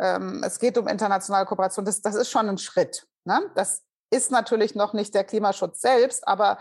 ähm, 0.00 0.42
es 0.42 0.58
geht 0.58 0.78
um 0.78 0.88
internationale 0.88 1.44
Kooperation. 1.44 1.84
Das, 1.84 2.00
das 2.00 2.14
ist 2.14 2.30
schon 2.30 2.48
ein 2.48 2.56
Schritt. 2.56 3.07
Ne? 3.28 3.50
Das 3.54 3.84
ist 4.10 4.30
natürlich 4.30 4.74
noch 4.74 4.94
nicht 4.94 5.14
der 5.14 5.22
Klimaschutz 5.22 5.82
selbst, 5.82 6.26
aber 6.26 6.58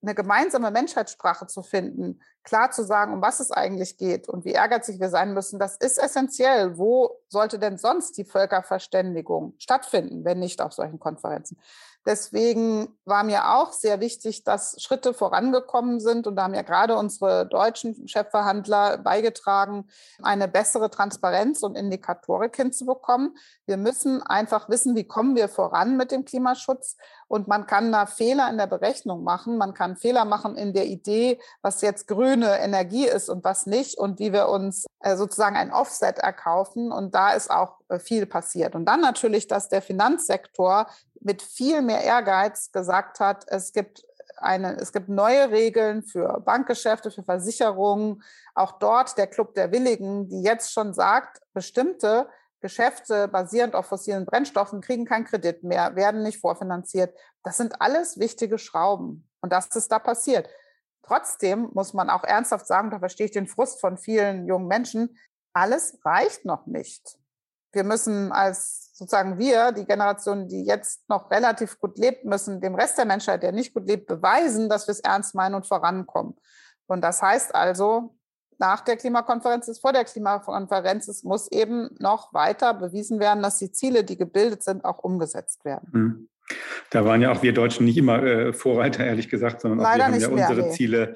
eine 0.00 0.14
gemeinsame 0.14 0.70
Menschheitssprache 0.70 1.48
zu 1.48 1.62
finden, 1.62 2.22
klar 2.44 2.70
zu 2.70 2.84
sagen, 2.84 3.14
um 3.14 3.22
was 3.22 3.40
es 3.40 3.50
eigentlich 3.50 3.96
geht 3.96 4.28
und 4.28 4.44
wie 4.44 4.52
ehrgeizig 4.52 5.00
wir 5.00 5.08
sein 5.08 5.34
müssen, 5.34 5.58
das 5.58 5.76
ist 5.76 5.98
essentiell. 5.98 6.78
Wo 6.78 7.18
sollte 7.28 7.58
denn 7.58 7.78
sonst 7.78 8.16
die 8.16 8.24
Völkerverständigung 8.24 9.54
stattfinden, 9.58 10.24
wenn 10.24 10.38
nicht 10.38 10.60
auf 10.60 10.72
solchen 10.72 11.00
Konferenzen? 11.00 11.58
Deswegen 12.06 12.88
war 13.06 13.24
mir 13.24 13.54
auch 13.54 13.72
sehr 13.72 13.98
wichtig, 13.98 14.44
dass 14.44 14.76
Schritte 14.78 15.14
vorangekommen 15.14 16.00
sind. 16.00 16.26
Und 16.26 16.36
da 16.36 16.42
haben 16.42 16.54
ja 16.54 16.60
gerade 16.60 16.96
unsere 16.96 17.46
deutschen 17.46 18.06
Chefverhandler 18.06 18.98
beigetragen, 18.98 19.88
eine 20.22 20.46
bessere 20.46 20.90
Transparenz 20.90 21.62
und 21.62 21.76
Indikatorik 21.76 22.56
hinzubekommen. 22.56 23.34
Wir 23.64 23.78
müssen 23.78 24.22
einfach 24.22 24.68
wissen, 24.68 24.96
wie 24.96 25.04
kommen 25.04 25.34
wir 25.34 25.48
voran 25.48 25.96
mit 25.96 26.10
dem 26.10 26.26
Klimaschutz. 26.26 26.98
Und 27.26 27.48
man 27.48 27.66
kann 27.66 27.90
da 27.90 28.04
Fehler 28.04 28.50
in 28.50 28.58
der 28.58 28.66
Berechnung 28.66 29.24
machen. 29.24 29.56
Man 29.56 29.72
kann 29.72 29.96
Fehler 29.96 30.26
machen 30.26 30.56
in 30.56 30.74
der 30.74 30.86
Idee, 30.86 31.40
was 31.62 31.80
jetzt 31.80 32.06
grüne 32.34 32.58
Energie 32.58 33.06
ist 33.06 33.28
und 33.28 33.44
was 33.44 33.66
nicht 33.66 33.98
und 33.98 34.18
wie 34.18 34.32
wir 34.32 34.48
uns 34.48 34.86
äh, 35.00 35.16
sozusagen 35.16 35.56
ein 35.56 35.72
Offset 35.72 36.18
erkaufen. 36.18 36.90
Und 36.90 37.14
da 37.14 37.32
ist 37.32 37.50
auch 37.50 37.78
äh, 37.88 37.98
viel 37.98 38.26
passiert. 38.26 38.74
Und 38.74 38.86
dann 38.86 39.00
natürlich, 39.00 39.46
dass 39.46 39.68
der 39.68 39.82
Finanzsektor 39.82 40.88
mit 41.20 41.42
viel 41.42 41.80
mehr 41.82 42.02
Ehrgeiz 42.02 42.72
gesagt 42.72 43.20
hat, 43.20 43.44
es 43.48 43.72
gibt 43.72 44.04
eine, 44.36 44.76
es 44.76 44.92
gibt 44.92 45.08
neue 45.08 45.50
Regeln 45.50 46.02
für 46.02 46.40
Bankgeschäfte, 46.40 47.10
für 47.10 47.22
Versicherungen. 47.22 48.22
Auch 48.54 48.72
dort 48.72 49.16
der 49.16 49.28
Club 49.28 49.54
der 49.54 49.70
Willigen, 49.70 50.28
die 50.28 50.42
jetzt 50.42 50.72
schon 50.72 50.92
sagt, 50.92 51.40
bestimmte 51.52 52.28
Geschäfte 52.60 53.28
basierend 53.28 53.74
auf 53.74 53.86
fossilen 53.86 54.24
Brennstoffen 54.24 54.80
kriegen 54.80 55.04
keinen 55.04 55.24
Kredit 55.26 55.62
mehr, 55.62 55.94
werden 55.96 56.22
nicht 56.22 56.40
vorfinanziert. 56.40 57.16
Das 57.42 57.58
sind 57.58 57.80
alles 57.80 58.18
wichtige 58.18 58.58
Schrauben. 58.58 59.28
Und 59.40 59.52
das 59.52 59.66
ist 59.76 59.92
da 59.92 59.98
passiert. 59.98 60.48
Trotzdem 61.06 61.70
muss 61.74 61.92
man 61.92 62.08
auch 62.10 62.24
ernsthaft 62.24 62.66
sagen, 62.66 62.90
da 62.90 62.98
verstehe 62.98 63.26
ich 63.26 63.32
den 63.32 63.46
Frust 63.46 63.80
von 63.80 63.98
vielen 63.98 64.46
jungen 64.46 64.68
Menschen, 64.68 65.18
alles 65.52 65.98
reicht 66.04 66.44
noch 66.44 66.66
nicht. 66.66 67.18
Wir 67.72 67.84
müssen 67.84 68.32
als 68.32 68.90
sozusagen 68.94 69.38
wir, 69.38 69.72
die 69.72 69.84
Generation, 69.84 70.48
die 70.48 70.64
jetzt 70.64 71.08
noch 71.08 71.30
relativ 71.30 71.78
gut 71.80 71.98
lebt, 71.98 72.24
müssen 72.24 72.60
dem 72.60 72.74
Rest 72.74 72.96
der 72.96 73.04
Menschheit, 73.04 73.42
der 73.42 73.52
nicht 73.52 73.74
gut 73.74 73.86
lebt, 73.86 74.06
beweisen, 74.06 74.68
dass 74.68 74.86
wir 74.86 74.92
es 74.92 75.00
ernst 75.00 75.34
meinen 75.34 75.56
und 75.56 75.66
vorankommen. 75.66 76.36
Und 76.86 77.02
das 77.02 77.20
heißt 77.20 77.54
also, 77.54 78.16
nach 78.58 78.80
der 78.82 78.96
Klimakonferenz 78.96 79.68
ist 79.68 79.80
vor 79.80 79.92
der 79.92 80.04
Klimakonferenz, 80.04 81.08
es 81.08 81.24
muss 81.24 81.50
eben 81.50 81.90
noch 81.98 82.32
weiter 82.32 82.72
bewiesen 82.74 83.18
werden, 83.18 83.42
dass 83.42 83.58
die 83.58 83.72
Ziele, 83.72 84.04
die 84.04 84.16
gebildet 84.16 84.62
sind, 84.62 84.84
auch 84.84 84.98
umgesetzt 85.00 85.64
werden. 85.64 85.92
Hm. 85.92 86.28
Da 86.90 87.04
waren 87.04 87.22
ja 87.22 87.32
auch 87.32 87.42
wir 87.42 87.52
Deutschen 87.52 87.86
nicht 87.86 87.96
immer 87.96 88.22
äh, 88.22 88.52
Vorreiter, 88.52 89.04
ehrlich 89.04 89.28
gesagt, 89.28 89.60
sondern 89.60 89.80
auch 89.80 89.94
wir 89.94 90.04
haben 90.04 90.20
ja 90.20 90.28
mehr, 90.28 90.48
unsere 90.48 90.68
nee. 90.68 90.70
Ziele 90.72 91.14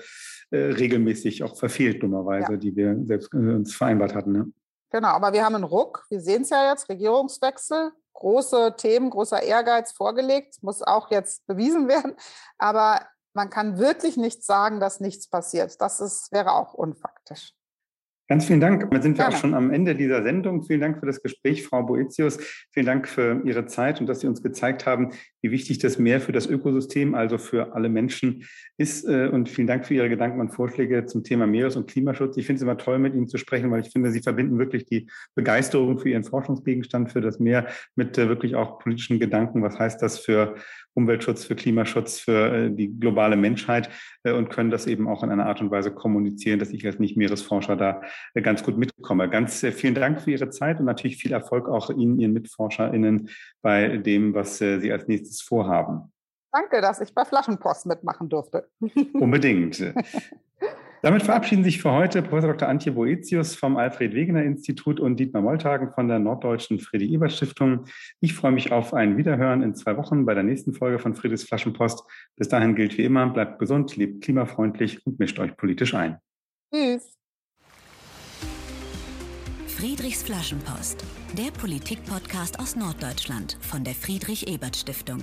äh, 0.50 0.56
regelmäßig 0.56 1.42
auch 1.42 1.56
verfehlt, 1.56 2.02
dummerweise, 2.02 2.52
ja. 2.52 2.56
die 2.56 2.74
wir 2.74 2.96
selbst 3.04 3.32
äh, 3.34 3.36
uns 3.36 3.74
vereinbart 3.74 4.14
hatten. 4.14 4.32
Ne? 4.32 4.52
Genau, 4.90 5.08
aber 5.08 5.32
wir 5.32 5.44
haben 5.44 5.54
einen 5.54 5.64
Ruck. 5.64 6.06
Wir 6.08 6.20
sehen 6.20 6.42
es 6.42 6.50
ja 6.50 6.70
jetzt, 6.70 6.88
Regierungswechsel, 6.88 7.92
große 8.14 8.74
Themen, 8.78 9.10
großer 9.10 9.42
Ehrgeiz 9.42 9.92
vorgelegt, 9.92 10.62
muss 10.62 10.82
auch 10.82 11.10
jetzt 11.10 11.46
bewiesen 11.46 11.88
werden. 11.88 12.14
Aber 12.56 13.00
man 13.34 13.50
kann 13.50 13.78
wirklich 13.78 14.16
nicht 14.16 14.42
sagen, 14.42 14.80
dass 14.80 15.00
nichts 15.00 15.28
passiert. 15.28 15.80
Das 15.80 16.00
ist, 16.00 16.32
wäre 16.32 16.52
auch 16.52 16.74
unfaktisch. 16.74 17.52
Ganz 18.30 18.44
vielen 18.44 18.60
Dank. 18.60 18.82
Damit 18.82 19.02
sind 19.02 19.16
wir 19.16 19.24
Gerne. 19.24 19.34
auch 19.34 19.40
schon 19.40 19.54
am 19.54 19.70
Ende 19.70 19.94
dieser 19.94 20.22
Sendung. 20.22 20.62
Vielen 20.62 20.82
Dank 20.82 21.00
für 21.00 21.06
das 21.06 21.22
Gespräch, 21.22 21.64
Frau 21.64 21.82
Boetius. 21.82 22.38
Vielen 22.72 22.84
Dank 22.84 23.08
für 23.08 23.40
Ihre 23.46 23.64
Zeit 23.64 24.02
und 24.02 24.06
dass 24.06 24.20
Sie 24.20 24.26
uns 24.26 24.42
gezeigt 24.42 24.84
haben, 24.84 25.12
wie 25.40 25.50
wichtig 25.50 25.78
das 25.78 25.98
Meer 25.98 26.20
für 26.20 26.32
das 26.32 26.46
Ökosystem, 26.46 27.14
also 27.14 27.38
für 27.38 27.74
alle 27.74 27.88
Menschen 27.88 28.44
ist. 28.76 29.08
Äh, 29.08 29.28
und 29.28 29.48
vielen 29.48 29.66
Dank 29.66 29.86
für 29.86 29.94
Ihre 29.94 30.10
Gedanken 30.10 30.40
und 30.40 30.50
Vorschläge 30.50 31.06
zum 31.06 31.24
Thema 31.24 31.46
Meeres- 31.46 31.76
und 31.76 31.88
Klimaschutz. 31.88 32.36
Ich 32.36 32.44
finde 32.44 32.58
es 32.58 32.62
immer 32.62 32.76
toll, 32.76 32.98
mit 32.98 33.14
Ihnen 33.14 33.28
zu 33.28 33.38
sprechen, 33.38 33.70
weil 33.70 33.80
ich 33.80 33.88
finde, 33.88 34.10
Sie 34.10 34.20
verbinden 34.20 34.58
wirklich 34.58 34.84
die 34.84 35.06
Begeisterung 35.34 35.98
für 35.98 36.10
Ihren 36.10 36.24
Forschungsgegenstand, 36.24 37.10
für 37.10 37.22
das 37.22 37.38
Meer 37.40 37.68
mit 37.96 38.18
äh, 38.18 38.28
wirklich 38.28 38.56
auch 38.56 38.78
politischen 38.78 39.18
Gedanken. 39.18 39.62
Was 39.62 39.78
heißt 39.78 40.02
das 40.02 40.18
für 40.18 40.54
Umweltschutz, 40.98 41.44
für 41.44 41.56
Klimaschutz, 41.56 42.18
für 42.18 42.54
äh, 42.54 42.70
die 42.70 42.88
globale 42.98 43.36
Menschheit 43.36 43.88
und 44.24 44.50
können 44.50 44.70
das 44.70 44.86
eben 44.86 45.08
auch 45.08 45.22
in 45.22 45.30
einer 45.30 45.46
Art 45.46 45.62
und 45.62 45.70
Weise 45.70 45.90
kommunizieren, 45.90 46.58
dass 46.58 46.70
ich 46.70 46.84
als 46.84 46.98
Nicht-Meeresforscher 46.98 47.76
da 47.76 48.02
ganz 48.42 48.62
gut 48.62 48.76
mitkomme. 48.76 49.30
Ganz 49.30 49.60
vielen 49.60 49.94
Dank 49.94 50.20
für 50.20 50.32
Ihre 50.32 50.50
Zeit 50.50 50.80
und 50.80 50.84
natürlich 50.84 51.16
viel 51.16 51.32
Erfolg 51.32 51.68
auch 51.68 51.88
Ihnen, 51.88 52.18
Ihren 52.18 52.34
MitforscherInnen 52.34 53.30
bei 53.62 53.96
dem, 53.96 54.34
was 54.34 54.58
Sie 54.58 54.92
als 54.92 55.08
nächstes 55.08 55.40
vorhaben. 55.40 56.12
Danke, 56.52 56.80
dass 56.82 57.00
ich 57.00 57.14
bei 57.14 57.24
Flaschenpost 57.24 57.86
mitmachen 57.86 58.28
durfte. 58.28 58.68
Unbedingt. 59.14 59.80
Damit 61.02 61.22
verabschieden 61.22 61.62
sich 61.62 61.80
für 61.80 61.92
heute 61.92 62.22
Professor 62.22 62.52
Dr. 62.54 62.68
Antje 62.68 62.92
Boetius 62.92 63.54
vom 63.54 63.76
Alfred 63.76 64.14
Wegener 64.14 64.42
Institut 64.42 64.98
und 64.98 65.16
Dietmar 65.16 65.42
Moltagen 65.42 65.92
von 65.92 66.08
der 66.08 66.18
Norddeutschen 66.18 66.80
Friedrich 66.80 67.12
Ebert 67.12 67.32
Stiftung. 67.32 67.84
Ich 68.20 68.34
freue 68.34 68.50
mich 68.50 68.72
auf 68.72 68.92
ein 68.94 69.16
Wiederhören 69.16 69.62
in 69.62 69.74
zwei 69.74 69.96
Wochen 69.96 70.26
bei 70.26 70.34
der 70.34 70.42
nächsten 70.42 70.74
Folge 70.74 70.98
von 70.98 71.14
Friedrichs 71.14 71.44
Flaschenpost. 71.44 72.02
Bis 72.36 72.48
dahin 72.48 72.74
gilt 72.74 72.98
wie 72.98 73.04
immer, 73.04 73.28
bleibt 73.28 73.60
gesund, 73.60 73.96
lebt 73.96 74.24
klimafreundlich 74.24 75.06
und 75.06 75.20
mischt 75.20 75.38
euch 75.38 75.56
politisch 75.56 75.94
ein. 75.94 76.18
Tschüss. 76.74 77.14
Friedrichs 79.68 80.24
Flaschenpost, 80.24 81.04
der 81.34 81.52
Politik-Podcast 81.52 82.58
aus 82.58 82.74
Norddeutschland 82.74 83.56
von 83.60 83.84
der 83.84 83.94
Friedrich 83.94 84.48
Ebert 84.52 84.76
Stiftung. 84.76 85.20